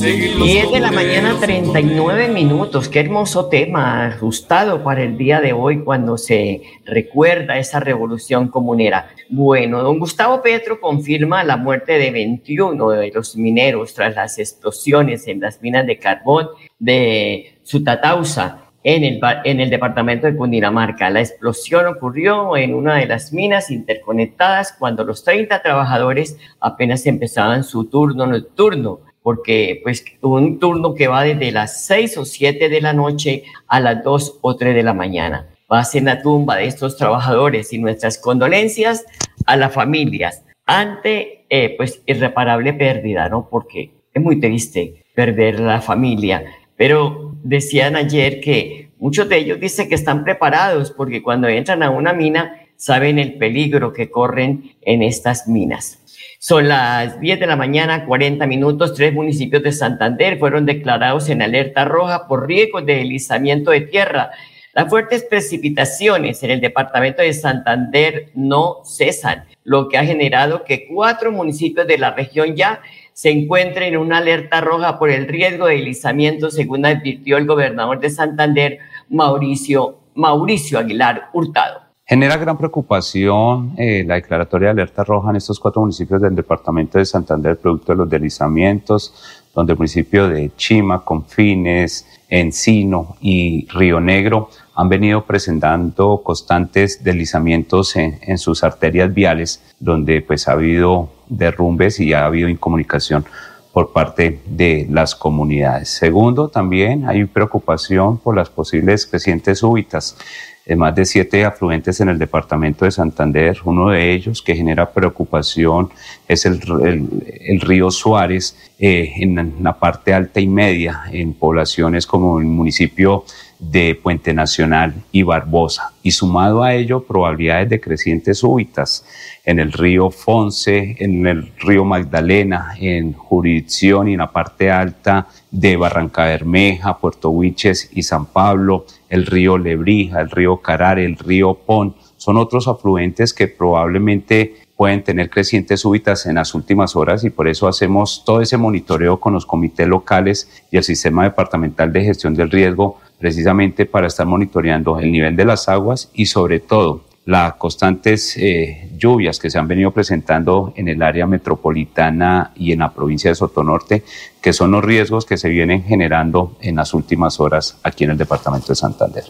10 0.00 0.70
de 0.70 0.78
la 0.78 0.92
mañana, 0.92 1.34
39 1.40 2.28
minutos. 2.28 2.88
Qué 2.88 3.00
hermoso 3.00 3.48
tema, 3.48 4.06
ajustado 4.06 4.84
para 4.84 5.02
el 5.02 5.18
día 5.18 5.40
de 5.40 5.52
hoy 5.52 5.82
cuando 5.82 6.16
se 6.16 6.62
recuerda 6.84 7.58
esa 7.58 7.80
revolución 7.80 8.46
comunera. 8.46 9.08
Bueno, 9.28 9.82
don 9.82 9.98
Gustavo 9.98 10.40
Petro 10.40 10.80
confirma 10.80 11.42
la 11.42 11.56
muerte 11.56 11.98
de 11.98 12.12
21 12.12 12.90
de 12.90 13.10
los 13.10 13.36
mineros 13.36 13.92
tras 13.94 14.14
las 14.14 14.38
explosiones 14.38 15.26
en 15.26 15.40
las 15.40 15.60
minas 15.62 15.84
de 15.84 15.98
carbón 15.98 16.48
de 16.78 17.58
Sutatausa. 17.64 18.64
En 18.84 19.02
el, 19.02 19.20
en 19.44 19.60
el 19.60 19.68
departamento 19.68 20.28
de 20.28 20.36
Cundinamarca. 20.36 21.10
La 21.10 21.20
explosión 21.20 21.86
ocurrió 21.88 22.56
en 22.56 22.74
una 22.74 22.94
de 22.94 23.06
las 23.06 23.32
minas 23.32 23.72
interconectadas 23.72 24.72
cuando 24.78 25.04
los 25.04 25.24
30 25.24 25.60
trabajadores 25.60 26.38
apenas 26.60 27.04
empezaban 27.04 27.64
su 27.64 27.86
turno 27.86 28.26
nocturno 28.26 29.00
porque 29.28 29.78
pues 29.82 30.06
un 30.22 30.58
turno 30.58 30.94
que 30.94 31.06
va 31.06 31.22
desde 31.22 31.52
las 31.52 31.84
6 31.84 32.16
o 32.16 32.24
7 32.24 32.70
de 32.70 32.80
la 32.80 32.94
noche 32.94 33.42
a 33.66 33.78
las 33.78 34.02
2 34.02 34.38
o 34.40 34.56
3 34.56 34.74
de 34.74 34.82
la 34.82 34.94
mañana. 34.94 35.50
Va 35.70 35.80
a 35.80 35.84
ser 35.84 36.04
la 36.04 36.22
tumba 36.22 36.56
de 36.56 36.64
estos 36.64 36.96
trabajadores 36.96 37.70
y 37.74 37.78
nuestras 37.78 38.16
condolencias 38.16 39.04
a 39.44 39.58
las 39.58 39.74
familias 39.74 40.44
ante 40.64 41.44
eh, 41.50 41.74
pues 41.76 42.00
irreparable 42.06 42.72
pérdida, 42.72 43.28
¿no? 43.28 43.50
Porque 43.50 43.90
es 44.14 44.22
muy 44.22 44.40
triste 44.40 45.04
perder 45.14 45.60
la 45.60 45.82
familia. 45.82 46.46
Pero 46.74 47.34
decían 47.42 47.96
ayer 47.96 48.40
que 48.40 48.92
muchos 48.96 49.28
de 49.28 49.36
ellos 49.36 49.60
dicen 49.60 49.90
que 49.90 49.94
están 49.94 50.24
preparados 50.24 50.90
porque 50.90 51.22
cuando 51.22 51.48
entran 51.48 51.82
a 51.82 51.90
una 51.90 52.14
mina 52.14 52.62
saben 52.78 53.18
el 53.18 53.34
peligro 53.34 53.92
que 53.92 54.10
corren 54.10 54.76
en 54.80 55.02
estas 55.02 55.46
minas. 55.48 55.98
Son 56.38 56.68
las 56.68 57.20
10 57.20 57.40
de 57.40 57.46
la 57.46 57.56
mañana, 57.56 58.06
40 58.06 58.46
minutos. 58.46 58.94
Tres 58.94 59.12
municipios 59.12 59.62
de 59.62 59.72
Santander 59.72 60.38
fueron 60.38 60.64
declarados 60.64 61.28
en 61.28 61.42
alerta 61.42 61.84
roja 61.84 62.28
por 62.28 62.46
riesgo 62.46 62.80
de 62.80 62.94
deslizamiento 62.94 63.72
de 63.72 63.82
tierra. 63.82 64.30
Las 64.72 64.88
fuertes 64.88 65.24
precipitaciones 65.24 66.42
en 66.44 66.52
el 66.52 66.60
departamento 66.60 67.22
de 67.22 67.32
Santander 67.32 68.30
no 68.34 68.84
cesan, 68.84 69.46
lo 69.64 69.88
que 69.88 69.98
ha 69.98 70.04
generado 70.04 70.62
que 70.62 70.86
cuatro 70.86 71.32
municipios 71.32 71.88
de 71.88 71.98
la 71.98 72.12
región 72.12 72.54
ya 72.54 72.80
se 73.12 73.30
encuentren 73.30 73.94
en 73.94 74.00
una 74.00 74.18
alerta 74.18 74.60
roja 74.60 74.96
por 75.00 75.10
el 75.10 75.26
riesgo 75.26 75.66
de 75.66 75.74
deslizamiento, 75.74 76.52
según 76.52 76.86
advirtió 76.86 77.38
el 77.38 77.46
gobernador 77.46 77.98
de 77.98 78.10
Santander, 78.10 78.78
Mauricio, 79.08 79.98
Mauricio 80.14 80.78
Aguilar 80.78 81.30
Hurtado. 81.32 81.87
Genera 82.10 82.38
gran 82.38 82.56
preocupación 82.56 83.74
eh, 83.76 84.02
la 84.06 84.14
declaratoria 84.14 84.68
de 84.68 84.80
alerta 84.80 85.04
roja 85.04 85.28
en 85.28 85.36
estos 85.36 85.60
cuatro 85.60 85.82
municipios 85.82 86.22
del 86.22 86.34
departamento 86.34 86.96
de 86.96 87.04
Santander, 87.04 87.58
producto 87.58 87.92
de 87.92 87.98
los 87.98 88.08
deslizamientos, 88.08 89.44
donde 89.54 89.74
el 89.74 89.78
municipio 89.78 90.26
de 90.26 90.50
Chima, 90.56 91.04
Confines, 91.04 92.06
Encino 92.30 93.16
y 93.20 93.68
Río 93.68 94.00
Negro 94.00 94.48
han 94.74 94.88
venido 94.88 95.26
presentando 95.26 96.22
constantes 96.24 97.04
deslizamientos 97.04 97.94
en, 97.96 98.18
en, 98.22 98.38
sus 98.38 98.64
arterias 98.64 99.12
viales, 99.12 99.62
donde 99.78 100.22
pues 100.22 100.48
ha 100.48 100.52
habido 100.52 101.10
derrumbes 101.28 102.00
y 102.00 102.14
ha 102.14 102.24
habido 102.24 102.48
incomunicación 102.48 103.26
por 103.70 103.92
parte 103.92 104.40
de 104.46 104.86
las 104.90 105.14
comunidades. 105.14 105.90
Segundo, 105.90 106.48
también 106.48 107.06
hay 107.06 107.26
preocupación 107.26 108.16
por 108.16 108.34
las 108.34 108.48
posibles 108.48 109.04
crecientes 109.04 109.58
súbitas 109.58 110.16
más 110.76 110.94
de 110.94 111.04
siete 111.04 111.44
afluentes 111.44 112.00
en 112.00 112.08
el 112.10 112.18
departamento 112.18 112.84
de 112.84 112.90
Santander. 112.90 113.58
Uno 113.64 113.90
de 113.90 114.12
ellos 114.12 114.42
que 114.42 114.54
genera 114.54 114.90
preocupación 114.90 115.90
es 116.26 116.44
el, 116.44 116.60
el, 117.46 117.60
río 117.60 117.90
Suárez 117.90 118.56
eh, 118.78 119.12
en 119.16 119.54
la 119.62 119.78
parte 119.78 120.12
alta 120.12 120.40
y 120.40 120.46
media, 120.46 121.02
en 121.10 121.32
poblaciones 121.32 122.06
como 122.06 122.38
el 122.38 122.46
municipio 122.46 123.24
de 123.58 123.94
Puente 123.94 124.32
Nacional 124.32 124.94
y 125.10 125.22
Barbosa. 125.22 125.92
Y 126.02 126.12
sumado 126.12 126.62
a 126.62 126.74
ello, 126.74 127.04
probabilidades 127.04 127.68
de 127.68 127.80
crecientes 127.80 128.38
súbitas 128.38 129.04
en 129.44 129.58
el 129.58 129.72
río 129.72 130.10
Fonce, 130.10 130.96
en 130.98 131.26
el 131.26 131.52
río 131.58 131.84
Magdalena, 131.84 132.74
en 132.78 133.12
jurisdicción 133.12 134.08
y 134.08 134.12
en 134.12 134.18
la 134.18 134.30
parte 134.30 134.70
alta 134.70 135.26
de 135.50 135.76
Barranca 135.76 136.24
Bermeja, 136.24 136.98
Puerto 136.98 137.30
Huiches 137.30 137.90
y 137.92 138.02
San 138.02 138.26
Pablo, 138.26 138.86
el 139.08 139.26
río 139.26 139.58
Lebrija, 139.58 140.20
el 140.20 140.30
río 140.30 140.58
Carare, 140.58 141.04
el 141.04 141.16
río 141.16 141.54
Pon, 141.54 141.94
son 142.16 142.36
otros 142.36 142.68
afluentes 142.68 143.32
que 143.32 143.48
probablemente 143.48 144.68
pueden 144.76 145.02
tener 145.02 145.28
crecientes 145.28 145.80
súbitas 145.80 146.26
en 146.26 146.36
las 146.36 146.54
últimas 146.54 146.94
horas 146.94 147.24
y 147.24 147.30
por 147.30 147.48
eso 147.48 147.66
hacemos 147.66 148.22
todo 148.24 148.40
ese 148.40 148.56
monitoreo 148.56 149.18
con 149.18 149.32
los 149.32 149.44
comités 149.44 149.88
locales 149.88 150.48
y 150.70 150.76
el 150.76 150.84
sistema 150.84 151.24
departamental 151.24 151.92
de 151.92 152.04
gestión 152.04 152.34
del 152.34 152.50
riesgo 152.50 152.98
precisamente 153.18 153.86
para 153.86 154.06
estar 154.06 154.26
monitoreando 154.26 154.98
el 154.98 155.10
nivel 155.10 155.36
de 155.36 155.44
las 155.44 155.68
aguas 155.68 156.10
y 156.14 156.26
sobre 156.26 156.60
todo 156.60 157.02
las 157.28 157.54
constantes 157.56 158.38
eh, 158.38 158.88
lluvias 158.96 159.38
que 159.38 159.50
se 159.50 159.58
han 159.58 159.68
venido 159.68 159.90
presentando 159.90 160.72
en 160.76 160.88
el 160.88 161.02
área 161.02 161.26
metropolitana 161.26 162.52
y 162.56 162.72
en 162.72 162.78
la 162.78 162.90
provincia 162.90 163.30
de 163.30 163.34
Sotonorte, 163.34 164.02
que 164.40 164.54
son 164.54 164.70
los 164.70 164.82
riesgos 164.82 165.26
que 165.26 165.36
se 165.36 165.50
vienen 165.50 165.82
generando 165.84 166.56
en 166.62 166.76
las 166.76 166.94
últimas 166.94 167.38
horas 167.38 167.78
aquí 167.82 168.04
en 168.04 168.12
el 168.12 168.16
departamento 168.16 168.68
de 168.68 168.76
Santander. 168.76 169.24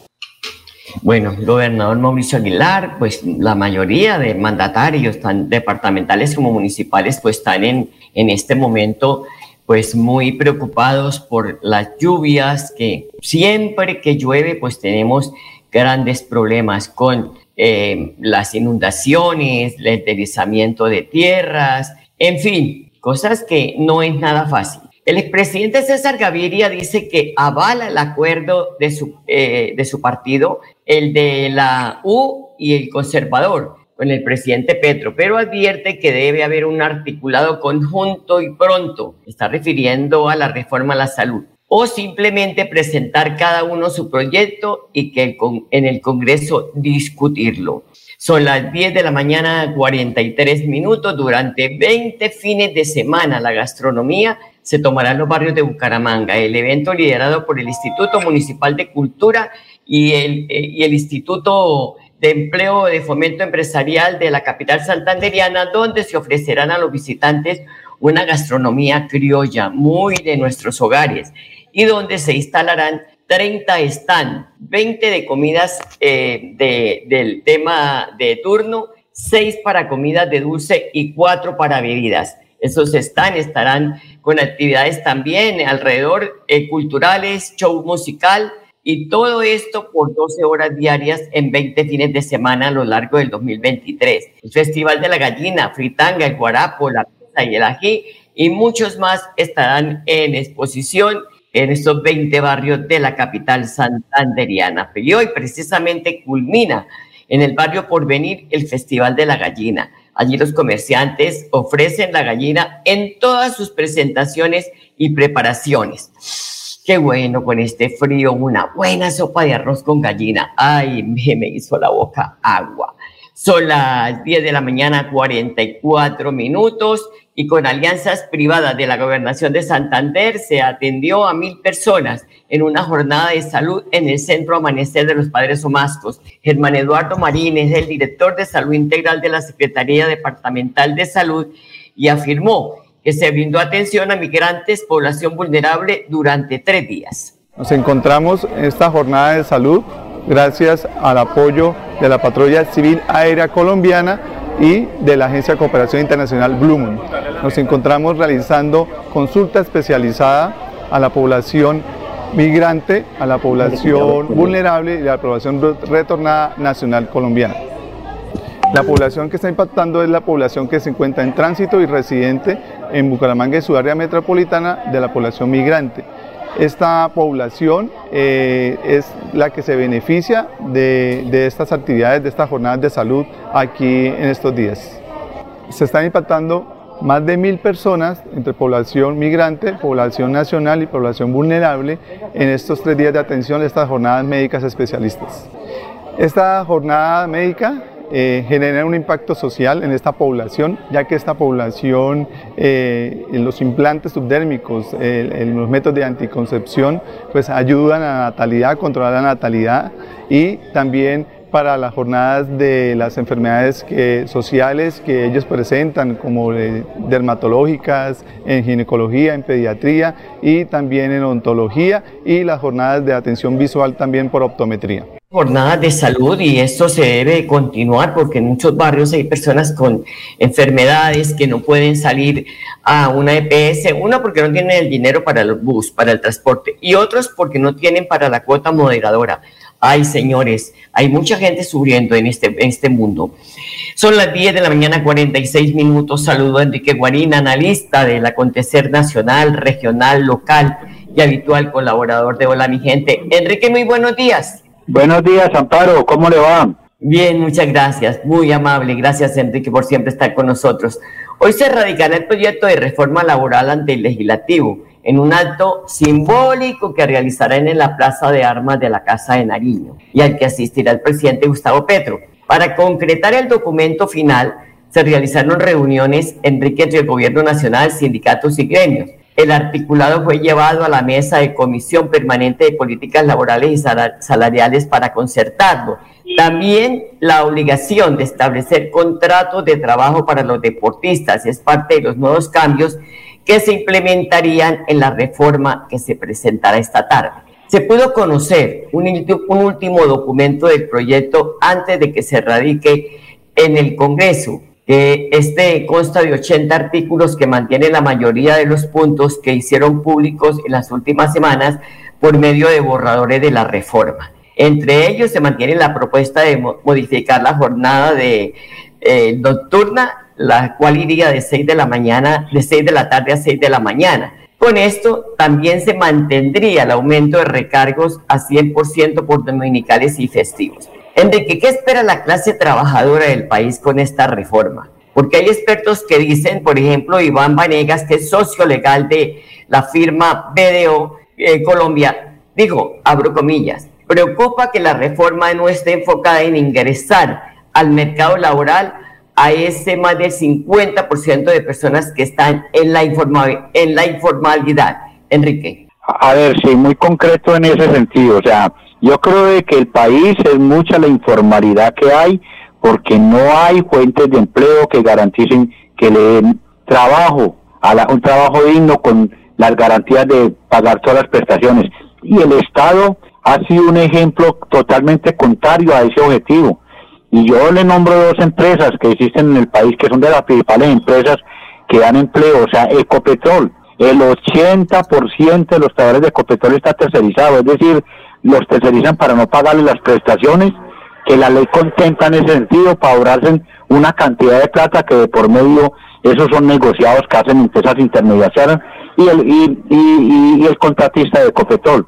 Bueno, 1.02 1.34
gobernador 1.44 1.98
Mauricio 1.98 2.38
Aguilar, 2.38 3.00
pues 3.00 3.24
la 3.24 3.56
mayoría 3.56 4.16
de 4.18 4.34
mandatarios, 4.36 5.18
tan 5.18 5.48
departamentales 5.48 6.36
como 6.36 6.52
municipales, 6.52 7.18
pues 7.20 7.38
están 7.38 7.64
en, 7.64 7.90
en 8.14 8.30
este 8.30 8.54
momento 8.54 9.24
pues 9.68 9.94
muy 9.94 10.32
preocupados 10.32 11.20
por 11.20 11.58
las 11.60 11.90
lluvias, 12.00 12.72
que 12.74 13.08
siempre 13.20 14.00
que 14.00 14.16
llueve 14.16 14.54
pues 14.54 14.80
tenemos 14.80 15.30
grandes 15.70 16.22
problemas 16.22 16.88
con 16.88 17.34
eh, 17.54 18.14
las 18.18 18.54
inundaciones, 18.54 19.74
el 19.78 20.02
deslizamiento 20.06 20.86
de 20.86 21.02
tierras, 21.02 21.92
en 22.18 22.38
fin, 22.38 22.92
cosas 23.00 23.44
que 23.44 23.74
no 23.78 24.02
es 24.02 24.14
nada 24.14 24.48
fácil. 24.48 24.80
El 25.04 25.18
expresidente 25.18 25.82
César 25.82 26.16
Gaviria 26.16 26.70
dice 26.70 27.06
que 27.06 27.34
avala 27.36 27.88
el 27.88 27.98
acuerdo 27.98 28.68
de 28.80 28.90
su, 28.90 29.16
eh, 29.26 29.74
de 29.76 29.84
su 29.84 30.00
partido, 30.00 30.62
el 30.86 31.12
de 31.12 31.50
la 31.50 32.00
U 32.04 32.52
y 32.58 32.72
el 32.72 32.88
conservador, 32.88 33.76
con 33.98 34.12
el 34.12 34.22
presidente 34.22 34.76
Petro, 34.76 35.16
pero 35.16 35.38
advierte 35.38 35.98
que 35.98 36.12
debe 36.12 36.44
haber 36.44 36.66
un 36.66 36.80
articulado 36.80 37.58
conjunto 37.58 38.40
y 38.40 38.54
pronto. 38.54 39.16
Está 39.26 39.48
refiriendo 39.48 40.28
a 40.28 40.36
la 40.36 40.46
reforma 40.46 40.94
a 40.94 40.98
la 40.98 41.08
salud. 41.08 41.42
O 41.66 41.84
simplemente 41.88 42.64
presentar 42.64 43.36
cada 43.36 43.64
uno 43.64 43.90
su 43.90 44.08
proyecto 44.08 44.88
y 44.92 45.10
que 45.10 45.36
en 45.72 45.84
el 45.84 46.00
Congreso 46.00 46.70
discutirlo. 46.76 47.82
Son 48.18 48.44
las 48.44 48.72
10 48.72 48.94
de 48.94 49.02
la 49.02 49.10
mañana, 49.10 49.74
43 49.76 50.68
minutos. 50.68 51.16
Durante 51.16 51.76
20 51.76 52.30
fines 52.30 52.74
de 52.74 52.84
semana, 52.84 53.40
la 53.40 53.50
gastronomía 53.50 54.38
se 54.62 54.78
tomará 54.78 55.10
en 55.10 55.18
los 55.18 55.28
barrios 55.28 55.56
de 55.56 55.62
Bucaramanga. 55.62 56.36
El 56.36 56.54
evento 56.54 56.94
liderado 56.94 57.44
por 57.44 57.58
el 57.58 57.66
Instituto 57.66 58.20
Municipal 58.20 58.76
de 58.76 58.92
Cultura 58.92 59.50
y 59.84 60.12
el, 60.12 60.46
eh, 60.48 60.68
y 60.68 60.84
el 60.84 60.92
Instituto 60.92 61.96
de 62.20 62.30
Empleo 62.30 62.86
de 62.86 63.00
Fomento 63.00 63.44
Empresarial 63.44 64.18
de 64.18 64.30
la 64.30 64.42
capital 64.42 64.84
santanderiana, 64.84 65.66
donde 65.66 66.04
se 66.04 66.16
ofrecerán 66.16 66.70
a 66.70 66.78
los 66.78 66.90
visitantes 66.90 67.62
una 68.00 68.24
gastronomía 68.24 69.06
criolla 69.08 69.68
muy 69.68 70.16
de 70.16 70.36
nuestros 70.36 70.80
hogares 70.80 71.32
y 71.72 71.84
donde 71.84 72.18
se 72.18 72.32
instalarán 72.34 73.02
30 73.26 73.90
stands, 73.90 74.48
20 74.58 75.10
de 75.10 75.26
comidas 75.26 75.80
eh, 76.00 76.52
de, 76.54 77.04
del 77.06 77.42
tema 77.44 78.10
de 78.18 78.40
turno, 78.42 78.88
6 79.12 79.58
para 79.62 79.88
comidas 79.88 80.30
de 80.30 80.40
dulce 80.40 80.90
y 80.92 81.12
4 81.12 81.56
para 81.56 81.80
bebidas. 81.80 82.36
Esos 82.60 82.92
stands 82.92 83.38
estarán 83.38 84.00
con 84.22 84.40
actividades 84.40 85.02
también 85.04 85.60
alrededor 85.66 86.44
eh, 86.48 86.68
culturales, 86.68 87.54
show 87.56 87.82
musical, 87.84 88.52
y 88.90 89.10
todo 89.10 89.42
esto 89.42 89.90
por 89.92 90.14
12 90.14 90.44
horas 90.44 90.74
diarias 90.74 91.20
en 91.32 91.50
20 91.50 91.84
fines 91.84 92.10
de 92.10 92.22
semana 92.22 92.68
a 92.68 92.70
lo 92.70 92.84
largo 92.84 93.18
del 93.18 93.28
2023. 93.28 94.30
El 94.42 94.50
Festival 94.50 95.02
de 95.02 95.10
la 95.10 95.18
Gallina, 95.18 95.74
Fritanga, 95.74 96.24
el 96.24 96.36
Guarapo, 96.36 96.88
la 96.88 97.04
Pizza 97.04 97.44
y 97.44 97.54
el 97.54 97.64
Ají 97.64 98.06
y 98.34 98.48
muchos 98.48 98.98
más 98.98 99.28
estarán 99.36 100.04
en 100.06 100.34
exposición 100.34 101.18
en 101.52 101.70
estos 101.70 102.02
20 102.02 102.40
barrios 102.40 102.88
de 102.88 102.98
la 102.98 103.14
capital 103.14 103.68
santanderiana. 103.68 104.90
Y 104.94 105.12
hoy 105.12 105.28
precisamente 105.34 106.24
culmina 106.24 106.88
en 107.28 107.42
el 107.42 107.52
barrio 107.52 107.88
Porvenir 107.88 108.46
el 108.48 108.68
Festival 108.68 109.14
de 109.16 109.26
la 109.26 109.36
Gallina. 109.36 109.92
Allí 110.14 110.38
los 110.38 110.54
comerciantes 110.54 111.46
ofrecen 111.50 112.10
la 112.14 112.22
gallina 112.22 112.80
en 112.86 113.18
todas 113.18 113.54
sus 113.54 113.68
presentaciones 113.68 114.70
y 114.96 115.10
preparaciones. 115.10 116.10
Qué 116.88 116.96
bueno 116.96 117.44
con 117.44 117.58
este 117.58 117.90
frío, 117.90 118.32
una 118.32 118.72
buena 118.74 119.10
sopa 119.10 119.44
de 119.44 119.52
arroz 119.52 119.82
con 119.82 120.00
gallina. 120.00 120.54
Ay, 120.56 121.02
me, 121.02 121.36
me 121.36 121.48
hizo 121.48 121.78
la 121.78 121.90
boca 121.90 122.38
agua. 122.40 122.94
Son 123.34 123.68
las 123.68 124.24
10 124.24 124.42
de 124.42 124.52
la 124.52 124.62
mañana, 124.62 125.10
44 125.10 126.32
minutos, 126.32 127.06
y 127.34 127.46
con 127.46 127.66
alianzas 127.66 128.26
privadas 128.30 128.74
de 128.78 128.86
la 128.86 128.96
Gobernación 128.96 129.52
de 129.52 129.62
Santander 129.62 130.38
se 130.38 130.62
atendió 130.62 131.26
a 131.26 131.34
mil 131.34 131.60
personas 131.60 132.24
en 132.48 132.62
una 132.62 132.82
jornada 132.84 133.32
de 133.32 133.42
salud 133.42 133.84
en 133.92 134.08
el 134.08 134.18
Centro 134.18 134.56
Amanecer 134.56 135.06
de 135.06 135.14
los 135.14 135.28
Padres 135.28 135.62
Omascos. 135.66 136.22
Germán 136.42 136.74
Eduardo 136.74 137.18
Marín 137.18 137.58
es 137.58 137.70
el 137.76 137.86
director 137.86 138.34
de 138.34 138.46
Salud 138.46 138.72
Integral 138.72 139.20
de 139.20 139.28
la 139.28 139.42
Secretaría 139.42 140.06
Departamental 140.06 140.94
de 140.94 141.04
Salud 141.04 141.48
y 141.94 142.08
afirmó 142.08 142.76
que 143.08 143.14
se 143.14 143.30
brindó 143.30 143.58
atención 143.58 144.12
a 144.12 144.16
migrantes, 144.16 144.84
población 144.86 145.34
vulnerable, 145.34 146.04
durante 146.10 146.58
tres 146.58 146.86
días. 146.86 147.38
Nos 147.56 147.72
encontramos 147.72 148.46
en 148.54 148.66
esta 148.66 148.90
jornada 148.90 149.32
de 149.32 149.44
salud 149.44 149.82
gracias 150.26 150.86
al 151.00 151.16
apoyo 151.16 151.74
de 152.02 152.08
la 152.10 152.20
Patrulla 152.20 152.66
Civil 152.66 153.00
Aérea 153.08 153.48
Colombiana 153.48 154.20
y 154.60 154.86
de 155.00 155.16
la 155.16 155.24
Agencia 155.24 155.54
de 155.54 155.58
Cooperación 155.58 156.02
Internacional 156.02 156.56
Blue 156.56 156.76
Nos 157.42 157.56
encontramos 157.56 158.18
realizando 158.18 158.86
consulta 159.10 159.60
especializada 159.60 160.54
a 160.90 160.98
la 160.98 161.08
población 161.08 161.82
migrante, 162.34 163.06
a 163.18 163.24
la 163.24 163.38
población 163.38 164.26
vulnerable 164.34 165.00
y 165.00 165.08
a 165.08 165.12
la 165.12 165.18
población 165.18 165.78
retornada 165.88 166.52
nacional 166.58 167.08
colombiana. 167.08 167.54
La 168.74 168.82
población 168.82 169.30
que 169.30 169.36
está 169.36 169.48
impactando 169.48 170.02
es 170.02 170.10
la 170.10 170.20
población 170.20 170.68
que 170.68 170.78
se 170.78 170.90
encuentra 170.90 171.24
en 171.24 171.34
tránsito 171.34 171.80
y 171.80 171.86
residente 171.86 172.58
en 172.92 173.10
Bucaramanga 173.10 173.58
y 173.58 173.62
su 173.62 173.76
área 173.76 173.94
metropolitana 173.94 174.84
de 174.92 175.00
la 175.00 175.12
población 175.12 175.50
migrante. 175.50 176.04
Esta 176.58 177.08
población 177.14 177.90
eh, 178.10 178.78
es 178.84 179.06
la 179.32 179.50
que 179.50 179.62
se 179.62 179.76
beneficia 179.76 180.48
de, 180.58 181.26
de 181.30 181.46
estas 181.46 181.72
actividades, 181.72 182.22
de 182.22 182.28
estas 182.28 182.48
jornadas 182.48 182.80
de 182.80 182.90
salud 182.90 183.24
aquí 183.52 184.06
en 184.06 184.24
estos 184.24 184.54
días. 184.54 185.00
Se 185.68 185.84
están 185.84 186.06
impactando 186.06 186.96
más 187.00 187.24
de 187.24 187.36
mil 187.36 187.58
personas 187.58 188.22
entre 188.34 188.54
población 188.54 189.18
migrante, 189.18 189.74
población 189.74 190.32
nacional 190.32 190.82
y 190.82 190.86
población 190.86 191.32
vulnerable 191.32 191.98
en 192.34 192.48
estos 192.48 192.82
tres 192.82 192.96
días 192.96 193.12
de 193.12 193.20
atención 193.20 193.60
de 193.60 193.66
estas 193.66 193.88
jornadas 193.88 194.24
médicas 194.24 194.64
especialistas. 194.64 195.48
Esta 196.16 196.64
jornada 196.64 197.28
médica 197.28 197.84
eh, 198.12 198.44
genera 198.48 198.84
un 198.84 198.94
impacto 198.94 199.34
social 199.34 199.82
en 199.82 199.92
esta 199.92 200.12
población, 200.12 200.78
ya 200.90 201.04
que 201.04 201.14
esta 201.14 201.34
población, 201.34 202.28
eh, 202.56 203.26
los 203.32 203.60
implantes 203.60 204.12
subdérmicos, 204.12 204.92
los 204.92 205.68
métodos 205.68 205.94
de 205.94 206.04
anticoncepción, 206.04 207.02
pues 207.32 207.50
ayudan 207.50 208.02
a 208.02 208.06
la 208.06 208.18
natalidad, 208.30 208.70
a 208.70 208.76
controlar 208.76 209.12
la 209.12 209.22
natalidad 209.22 209.92
y 210.28 210.56
también 210.72 211.26
para 211.50 211.76
las 211.78 211.94
jornadas 211.94 212.58
de 212.58 212.94
las 212.94 213.16
enfermedades 213.16 213.84
sociales 214.26 215.02
que 215.04 215.24
ellos 215.26 215.44
presentan, 215.46 216.14
como 216.14 216.52
dermatológicas, 216.52 218.24
en 218.44 218.64
ginecología, 218.64 219.34
en 219.34 219.42
pediatría 219.42 220.14
y 220.42 220.66
también 220.66 221.12
en 221.12 221.24
ontología 221.24 222.04
y 222.24 222.44
las 222.44 222.60
jornadas 222.60 223.04
de 223.04 223.14
atención 223.14 223.58
visual 223.58 223.96
también 223.96 224.28
por 224.28 224.42
optometría 224.42 225.17
jornadas 225.30 225.78
de 225.82 225.90
salud 225.90 226.40
y 226.40 226.58
esto 226.58 226.88
se 226.88 227.02
debe 227.02 227.46
continuar 227.46 228.14
porque 228.14 228.38
en 228.38 228.46
muchos 228.46 228.74
barrios 228.74 229.12
hay 229.12 229.24
personas 229.24 229.72
con 229.72 230.02
enfermedades 230.38 231.34
que 231.34 231.46
no 231.46 231.60
pueden 231.60 231.98
salir 231.98 232.46
a 232.82 233.10
una 233.10 233.34
EPS, 233.36 233.92
una 234.00 234.22
porque 234.22 234.40
no 234.40 234.50
tienen 234.50 234.84
el 234.84 234.88
dinero 234.88 235.24
para 235.24 235.42
el 235.42 235.52
bus, 235.52 235.90
para 235.90 236.12
el 236.12 236.22
transporte 236.22 236.78
y 236.80 236.94
otros 236.94 237.28
porque 237.28 237.58
no 237.58 237.76
tienen 237.76 238.08
para 238.08 238.30
la 238.30 238.42
cuota 238.42 238.72
moderadora. 238.72 239.42
Ay, 239.78 240.06
señores, 240.06 240.72
hay 240.94 241.10
mucha 241.10 241.36
gente 241.36 241.62
sufriendo 241.62 242.16
en 242.16 242.26
este, 242.26 242.46
en 242.46 242.66
este 242.66 242.88
mundo. 242.88 243.34
Son 243.96 244.16
las 244.16 244.32
10 244.32 244.54
de 244.54 244.62
la 244.62 244.70
mañana, 244.70 245.04
46 245.04 245.74
minutos. 245.74 246.24
Saludo 246.24 246.56
a 246.56 246.62
Enrique 246.62 246.94
Guarín, 246.94 247.34
analista 247.34 248.06
del 248.06 248.24
acontecer 248.24 248.90
nacional, 248.90 249.58
regional, 249.58 250.24
local 250.24 250.78
y 251.14 251.20
habitual 251.20 251.70
colaborador 251.70 252.38
de 252.38 252.46
Hola, 252.46 252.66
mi 252.66 252.78
gente. 252.78 253.20
Enrique, 253.30 253.68
muy 253.68 253.84
buenos 253.84 254.16
días. 254.16 254.62
Buenos 254.90 255.22
días, 255.22 255.50
Amparo, 255.52 256.06
¿cómo 256.06 256.30
le 256.30 256.38
va? 256.38 256.74
Bien, 256.98 257.38
muchas 257.38 257.66
gracias, 257.66 258.24
muy 258.24 258.50
amable. 258.52 258.94
Gracias, 258.94 259.36
Enrique, 259.36 259.70
por 259.70 259.84
siempre 259.84 260.10
estar 260.10 260.32
con 260.32 260.46
nosotros. 260.46 260.98
Hoy 261.38 261.52
se 261.52 261.68
radicará 261.68 262.16
el 262.16 262.24
proyecto 262.24 262.66
de 262.66 262.76
reforma 262.76 263.22
laboral 263.22 263.68
ante 263.68 263.92
el 263.92 264.02
legislativo 264.02 264.86
en 265.02 265.18
un 265.18 265.34
acto 265.34 265.84
simbólico 265.86 266.94
que 266.94 267.06
realizarán 267.06 267.68
en 267.68 267.76
la 267.76 267.98
Plaza 267.98 268.32
de 268.32 268.44
Armas 268.44 268.80
de 268.80 268.88
la 268.88 269.04
Casa 269.04 269.34
de 269.34 269.44
Nariño 269.44 269.98
y 270.14 270.22
al 270.22 270.38
que 270.38 270.46
asistirá 270.46 270.90
el 270.92 271.02
presidente 271.02 271.48
Gustavo 271.48 271.84
Petro. 271.84 272.20
Para 272.46 272.74
concretar 272.74 273.34
el 273.34 273.46
documento 273.46 274.08
final, 274.08 274.54
se 274.88 275.02
realizaron 275.02 275.60
reuniones, 275.60 276.36
Enrique, 276.42 276.84
entre 276.84 277.00
el 277.00 277.06
Gobierno 277.06 277.42
Nacional, 277.42 277.90
sindicatos 277.90 278.58
y 278.58 278.66
gremios 278.66 279.10
el 279.38 279.52
articulado 279.52 280.24
fue 280.24 280.40
llevado 280.40 280.84
a 280.84 280.88
la 280.88 281.02
mesa 281.02 281.38
de 281.38 281.54
Comisión 281.54 282.08
Permanente 282.08 282.64
de 282.64 282.72
Políticas 282.72 283.24
Laborales 283.24 283.70
y 283.70 283.76
Salariales 284.20 284.86
para 284.86 285.12
concertarlo. 285.12 285.98
También 286.36 287.04
la 287.20 287.44
obligación 287.44 288.16
de 288.16 288.24
establecer 288.24 288.90
contratos 288.90 289.64
de 289.64 289.76
trabajo 289.76 290.26
para 290.26 290.42
los 290.42 290.60
deportistas 290.60 291.46
es 291.46 291.60
parte 291.60 291.94
de 291.94 292.00
los 292.00 292.16
nuevos 292.16 292.48
cambios 292.48 292.98
que 293.44 293.60
se 293.60 293.74
implementarían 293.74 294.80
en 294.88 294.98
la 294.98 295.10
reforma 295.10 295.86
que 295.88 296.00
se 296.00 296.16
presentará 296.16 296.78
esta 296.78 297.06
tarde. 297.06 297.30
Se 297.68 297.82
pudo 297.82 298.12
conocer 298.12 298.88
un, 298.90 299.06
un 299.06 299.58
último 299.58 300.04
documento 300.04 300.66
del 300.66 300.88
proyecto 300.88 301.58
antes 301.60 302.00
de 302.00 302.12
que 302.12 302.24
se 302.24 302.40
radique 302.40 303.20
en 303.54 303.76
el 303.76 303.94
Congreso, 303.94 304.62
este 304.88 305.84
consta 305.84 306.22
de 306.22 306.32
80 306.32 306.74
artículos 306.74 307.36
que 307.36 307.46
mantienen 307.46 307.92
la 307.92 308.00
mayoría 308.00 308.56
de 308.56 308.64
los 308.64 308.86
puntos 308.86 309.38
que 309.38 309.52
hicieron 309.52 310.02
públicos 310.02 310.58
en 310.64 310.72
las 310.72 310.90
últimas 310.90 311.34
semanas 311.34 311.78
por 312.20 312.38
medio 312.38 312.68
de 312.68 312.80
borradores 312.80 313.42
de 313.42 313.50
la 313.50 313.64
reforma. 313.64 314.32
Entre 314.56 315.08
ellos 315.08 315.30
se 315.30 315.40
mantiene 315.40 315.74
la 315.74 315.94
propuesta 315.94 316.40
de 316.40 316.56
modificar 316.56 317.42
la 317.42 317.54
jornada 317.54 318.14
de 318.14 318.54
eh, 319.02 319.36
nocturna, 319.38 320.30
la 320.36 320.76
cual 320.76 320.96
iría 320.96 321.30
de 321.30 321.42
6 321.42 321.66
de 321.66 321.74
la 321.74 321.86
mañana, 321.86 322.48
de 322.50 322.62
6 322.62 322.86
de 322.86 322.92
la 322.92 323.10
tarde 323.10 323.34
a 323.34 323.36
6 323.36 323.60
de 323.60 323.68
la 323.68 323.80
mañana. 323.80 324.32
Con 324.56 324.76
esto 324.76 325.34
también 325.36 325.82
se 325.82 325.94
mantendría 325.94 326.84
el 326.84 326.90
aumento 326.90 327.38
de 327.38 327.44
recargos 327.44 328.20
a 328.26 328.38
100% 328.38 329.26
por 329.26 329.44
dominicales 329.44 330.18
y 330.18 330.28
festivos. 330.28 330.88
Enrique, 331.20 331.58
¿qué 331.58 331.66
espera 331.66 332.04
la 332.04 332.22
clase 332.22 332.54
trabajadora 332.54 333.26
del 333.26 333.48
país 333.48 333.80
con 333.80 333.98
esta 333.98 334.28
reforma? 334.28 334.88
Porque 335.14 335.38
hay 335.38 335.46
expertos 335.46 336.04
que 336.08 336.16
dicen, 336.16 336.62
por 336.62 336.78
ejemplo, 336.78 337.20
Iván 337.20 337.56
Vanegas, 337.56 338.04
que 338.04 338.14
es 338.14 338.30
socio 338.30 338.64
legal 338.64 339.08
de 339.08 339.42
la 339.66 339.82
firma 339.82 340.52
BDO 340.54 341.16
eh, 341.36 341.64
Colombia, 341.64 342.36
dijo, 342.54 342.98
abro 343.02 343.34
comillas, 343.34 343.88
preocupa 344.06 344.70
que 344.70 344.78
la 344.78 344.94
reforma 344.94 345.52
no 345.54 345.68
esté 345.68 345.94
enfocada 345.94 346.42
en 346.42 346.54
ingresar 346.54 347.42
al 347.72 347.90
mercado 347.90 348.36
laboral 348.36 348.94
a 349.34 349.50
ese 349.50 349.96
más 349.96 350.16
del 350.18 350.30
50% 350.30 351.50
de 351.50 351.62
personas 351.62 352.12
que 352.12 352.22
están 352.22 352.66
en 352.72 352.92
la, 352.92 353.02
en 353.02 353.94
la 353.96 354.06
informalidad. 354.06 354.98
Enrique. 355.30 355.88
A 356.00 356.34
ver, 356.34 356.56
sí, 356.60 356.76
muy 356.76 356.94
concreto 356.94 357.56
en 357.56 357.64
ese 357.64 357.90
sentido. 357.90 358.38
O 358.38 358.42
sea, 358.42 358.72
yo 359.00 359.20
creo 359.20 359.62
que 359.64 359.78
el 359.78 359.88
país 359.88 360.34
es 360.44 360.58
mucha 360.58 360.98
la 360.98 361.08
informalidad 361.08 361.94
que 361.94 362.12
hay 362.12 362.40
porque 362.80 363.18
no 363.18 363.38
hay 363.56 363.82
fuentes 363.82 364.30
de 364.30 364.38
empleo 364.38 364.86
que 364.88 365.02
garanticen 365.02 365.72
que 365.96 366.10
le 366.10 366.20
den 366.20 366.60
trabajo, 366.86 367.56
a 367.80 368.06
un 368.10 368.20
trabajo 368.20 368.64
digno 368.64 368.98
con 368.98 369.30
las 369.56 369.74
garantías 369.76 370.26
de 370.26 370.50
pagar 370.68 371.00
todas 371.00 371.22
las 371.22 371.28
prestaciones. 371.28 371.90
Y 372.22 372.40
el 372.40 372.52
Estado 372.52 373.16
ha 373.44 373.56
sido 373.66 373.88
un 373.88 373.96
ejemplo 373.96 374.58
totalmente 374.70 375.36
contrario 375.36 375.94
a 375.94 376.02
ese 376.02 376.20
objetivo. 376.20 376.80
Y 377.30 377.48
yo 377.48 377.70
le 377.72 377.84
nombro 377.84 378.14
dos 378.14 378.38
empresas 378.38 378.92
que 379.00 379.10
existen 379.10 379.50
en 379.50 379.56
el 379.58 379.68
país 379.68 379.94
que 379.98 380.08
son 380.08 380.20
de 380.20 380.30
las 380.30 380.42
principales 380.42 380.88
empresas 380.88 381.36
que 381.88 381.98
dan 381.98 382.16
empleo, 382.16 382.64
o 382.64 382.70
sea, 382.70 382.84
Ecopetrol. 382.84 383.72
El 383.98 384.20
80% 384.20 385.66
de 385.66 385.78
los 385.78 385.94
trabajadores 385.94 386.22
de 386.22 386.28
Ecopetrol 386.28 386.74
está 386.74 386.92
tercerizado, 386.92 387.58
es 387.58 387.64
decir, 387.64 388.04
los 388.42 388.60
tercerizan 388.68 389.16
para 389.16 389.34
no 389.34 389.46
pagarle 389.46 389.82
las 389.82 390.00
prestaciones, 390.00 390.72
que 391.26 391.36
la 391.36 391.50
ley 391.50 391.66
contempla 391.66 392.28
en 392.28 392.34
ese 392.34 392.48
sentido 392.48 392.96
para 392.96 393.14
ahorrarse 393.14 393.62
una 393.88 394.12
cantidad 394.12 394.60
de 394.60 394.68
plata 394.68 395.02
que 395.02 395.14
de 395.14 395.28
por 395.28 395.48
medio 395.48 395.92
esos 396.22 396.48
son 396.52 396.66
negociados 396.66 397.22
que 397.28 397.36
hacen 397.36 397.58
empresas 397.58 397.94
intermediarias 397.98 398.78
y 399.16 399.28
el, 399.28 399.48
y, 399.48 400.66
el 400.66 400.78
contratista 400.78 401.44
de 401.44 401.52
Copetol. 401.52 402.06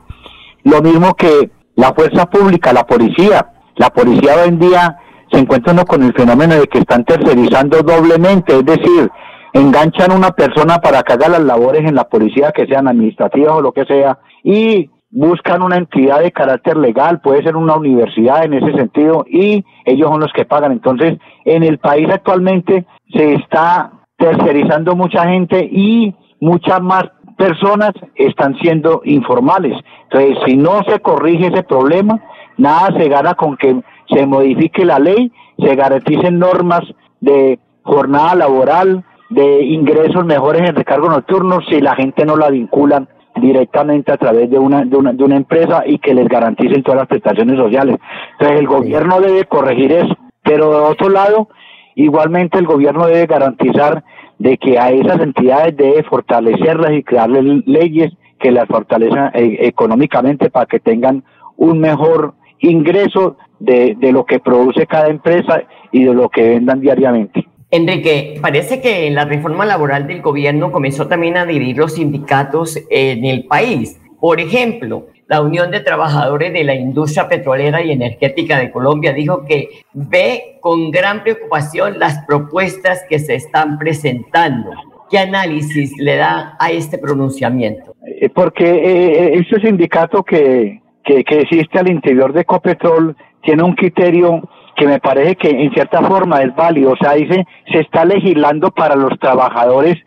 Lo 0.65 0.81
mismo 0.83 1.15
que 1.15 1.51
la 1.77 1.93
fuerza 1.95 2.27
pública, 2.27 2.73
la 2.73 2.87
policía. 2.87 3.47
La 3.77 3.91
policía 3.91 4.35
hoy 4.37 4.49
en 4.49 4.59
día 4.59 4.99
se 5.33 5.39
encuentra 5.39 5.73
uno 5.73 5.85
con 5.85 6.03
el 6.03 6.13
fenómeno 6.13 6.57
de 6.57 6.67
que 6.67 6.81
están 6.81 7.05
tercerizando 7.05 7.83
doblemente, 7.83 8.59
es 8.59 8.65
decir, 8.65 9.11
enganchan 9.53 10.13
a 10.13 10.17
una 10.17 10.31
persona 10.31 10.79
para 10.79 11.03
que 11.03 11.13
haga 11.13 11.29
las 11.29 11.43
labores 11.43 11.83
en 11.89 11.95
la 11.95 12.05
policía, 12.05 12.53
que 12.53 12.67
sean 12.67 12.89
administrativas 12.89 13.53
o 13.55 13.63
lo 13.63 13.73
que 13.73 13.85
sea, 13.85 14.19
y 14.43 14.91
buscan 15.11 15.63
una 15.63 15.77
entidad 15.77 16.21
de 16.21 16.33
carácter 16.33 16.77
legal, 16.77 17.21
puede 17.21 17.43
ser 17.43 17.57
una 17.57 17.75
universidad 17.75 18.45
en 18.45 18.55
ese 18.55 18.73
sentido, 18.77 19.25
y 19.29 19.65
ellos 19.85 20.09
son 20.09 20.21
los 20.21 20.33
que 20.33 20.45
pagan. 20.45 20.73
Entonces, 20.73 21.19
en 21.45 21.63
el 21.63 21.79
país 21.79 22.09
actualmente 22.11 22.87
se 23.13 23.35
está 23.35 23.93
tercerizando 24.17 24.95
mucha 24.95 25.29
gente 25.29 25.69
y 25.71 26.15
muchas 26.41 26.81
más 26.81 27.05
personas 27.37 27.93
están 28.15 28.57
siendo 28.59 29.03
informales. 29.05 29.77
Entonces, 30.05 30.39
si 30.47 30.57
no 30.57 30.83
se 30.87 31.01
corrige 31.01 31.47
ese 31.47 31.63
problema, 31.63 32.21
nada 32.57 32.97
se 32.99 33.09
gana 33.09 33.35
con 33.35 33.57
que 33.57 33.81
se 34.09 34.27
modifique 34.27 34.85
la 34.85 34.99
ley, 34.99 35.33
se 35.59 35.75
garanticen 35.75 36.39
normas 36.39 36.83
de 37.21 37.59
jornada 37.83 38.35
laboral, 38.35 39.05
de 39.31 39.63
ingresos 39.63 40.25
mejores 40.25 40.69
en 40.69 40.75
recargo 40.75 41.09
nocturno, 41.09 41.61
si 41.69 41.81
la 41.81 41.95
gente 41.95 42.27
no 42.27 42.37
la 42.37 42.51
vinculan 42.51 43.09
directamente 43.41 44.13
a 44.13 44.17
través 44.17 44.51
de 44.51 44.59
una, 44.59 44.85
de 44.85 44.97
una, 44.97 45.13
de 45.13 45.25
una 45.25 45.37
empresa 45.37 45.83
y 45.87 45.99
que 45.99 46.15
les 46.15 46.29
garanticen 46.29 46.83
todas 46.83 47.01
las 47.01 47.09
prestaciones 47.09 47.57
sociales. 47.57 47.97
Entonces 48.33 48.61
el 48.61 48.67
gobierno 48.67 49.21
debe 49.21 49.45
corregir 49.45 49.93
eso, 49.93 50.17
pero 50.43 50.71
de 50.71 50.93
otro 50.93 51.09
lado, 51.09 51.49
igualmente 51.95 52.59
el 52.59 52.67
gobierno 52.67 53.07
debe 53.07 53.27
garantizar 53.27 54.05
de 54.39 54.57
que 54.57 54.79
a 54.79 54.91
esas 54.91 55.21
entidades 55.21 55.77
debe 55.77 56.03
fortalecerlas 56.05 56.93
y 56.93 57.03
crearles 57.03 57.67
leyes 57.67 58.13
que 58.39 58.51
las 58.51 58.67
fortalezcan 58.67 59.33
eh, 59.35 59.59
económicamente 59.61 60.49
para 60.49 60.67
que 60.67 60.81
tengan 60.81 61.23
un 61.57 61.79
mejor 61.79 62.33
ingreso 62.59 63.37
de, 63.59 63.95
de 63.99 64.13
lo 64.13 64.25
que 64.25 64.41
produce 64.41 64.87
cada 64.87 65.09
empresa 65.09 65.63
y 65.93 66.05
de 66.05 66.15
lo 66.15 66.31
que 66.31 66.43
vendan 66.43 66.81
diariamente. 66.81 67.50
Enrique, 67.73 68.39
parece 68.43 68.81
que 68.81 69.09
la 69.11 69.25
reforma 69.25 69.65
laboral 69.65 70.09
del 70.09 70.23
gobierno 70.23 70.73
comenzó 70.73 71.07
también 71.07 71.37
a 71.37 71.47
dividir 71.47 71.79
los 71.79 71.95
sindicatos 71.95 72.79
en 72.91 73.25
el 73.25 73.45
país. 73.45 74.01
Por 74.19 74.41
ejemplo, 74.41 75.07
la 75.29 75.41
Unión 75.41 75.71
de 75.71 75.79
Trabajadores 75.79 76.53
de 76.53 76.65
la 76.65 76.75
Industria 76.75 77.29
Petrolera 77.29 77.81
y 77.81 77.93
Energética 77.93 78.59
de 78.59 78.73
Colombia 78.73 79.13
dijo 79.13 79.45
que 79.45 79.69
ve 79.93 80.59
con 80.61 80.91
gran 80.91 81.23
preocupación 81.23 82.01
las 82.01 82.25
propuestas 82.27 83.05
que 83.09 83.21
se 83.21 83.37
están 83.37 83.79
presentando. 83.79 84.71
¿Qué 85.09 85.19
análisis 85.19 85.97
le 85.99 86.17
da 86.17 86.57
a 86.59 86.73
este 86.73 86.99
pronunciamiento? 86.99 87.95
Eh, 88.05 88.29
porque 88.31 88.65
eh, 88.65 89.35
ese 89.35 89.61
sindicato 89.61 90.25
que, 90.25 90.81
que, 91.05 91.23
que 91.23 91.43
existe 91.43 91.79
al 91.79 91.89
interior 91.89 92.33
de 92.33 92.45
Copetrol 92.45 93.17
tiene 93.43 93.63
un 93.63 93.75
criterio 93.75 94.43
que 94.81 94.87
me 94.87 94.99
parece 94.99 95.37
que 95.37 95.51
en 95.51 95.71
cierta 95.75 96.01
forma 96.01 96.41
es 96.41 96.57
válido. 96.57 96.93
O 96.93 96.97
sea, 96.97 97.13
dice, 97.13 97.47
se 97.71 97.81
está 97.81 98.07
legislando 98.07 98.71
para 98.71 98.97
los 98.97 99.19
trabajadores 99.19 99.99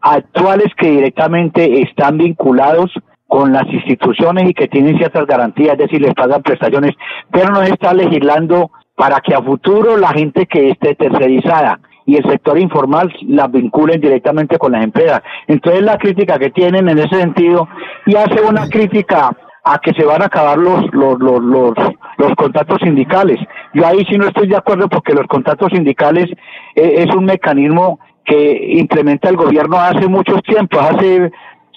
actuales 0.00 0.68
que 0.78 0.90
directamente 0.90 1.82
están 1.82 2.16
vinculados 2.16 2.90
con 3.26 3.52
las 3.52 3.66
instituciones 3.66 4.48
y 4.48 4.54
que 4.54 4.68
tienen 4.68 4.96
ciertas 4.96 5.26
garantías, 5.26 5.74
es 5.74 5.78
decir, 5.78 6.00
les 6.00 6.14
pagan 6.14 6.42
prestaciones, 6.42 6.92
pero 7.30 7.50
no 7.50 7.62
se 7.62 7.74
está 7.74 7.92
legislando 7.92 8.70
para 8.96 9.20
que 9.20 9.34
a 9.34 9.42
futuro 9.42 9.98
la 9.98 10.08
gente 10.08 10.46
que 10.46 10.70
esté 10.70 10.94
tercerizada 10.94 11.78
y 12.06 12.16
el 12.16 12.24
sector 12.24 12.58
informal 12.58 13.12
la 13.28 13.48
vinculen 13.48 14.00
directamente 14.00 14.58
con 14.58 14.72
las 14.72 14.82
empresas. 14.82 15.22
Entonces 15.46 15.82
la 15.82 15.98
crítica 15.98 16.38
que 16.38 16.50
tienen 16.50 16.88
en 16.88 16.98
ese 16.98 17.20
sentido 17.20 17.68
y 18.06 18.16
hace 18.16 18.40
una 18.40 18.66
crítica 18.68 19.36
a 19.64 19.78
que 19.78 19.92
se 19.92 20.04
van 20.04 20.22
a 20.22 20.26
acabar 20.26 20.58
los, 20.58 20.92
los, 20.92 21.18
los, 21.20 21.42
los, 21.42 21.74
los 22.18 22.34
contratos 22.36 22.78
sindicales. 22.82 23.38
Yo 23.74 23.86
ahí 23.86 24.04
sí 24.08 24.18
no 24.18 24.26
estoy 24.26 24.48
de 24.48 24.56
acuerdo 24.56 24.88
porque 24.88 25.14
los 25.14 25.26
contratos 25.26 25.70
sindicales 25.72 26.26
eh, 26.74 27.04
es 27.06 27.14
un 27.14 27.24
mecanismo 27.24 28.00
que 28.24 28.76
implementa 28.78 29.28
el 29.28 29.36
gobierno 29.36 29.78
hace 29.78 30.08
muchos 30.08 30.42
tiempos, 30.42 30.80
hace 30.80 31.30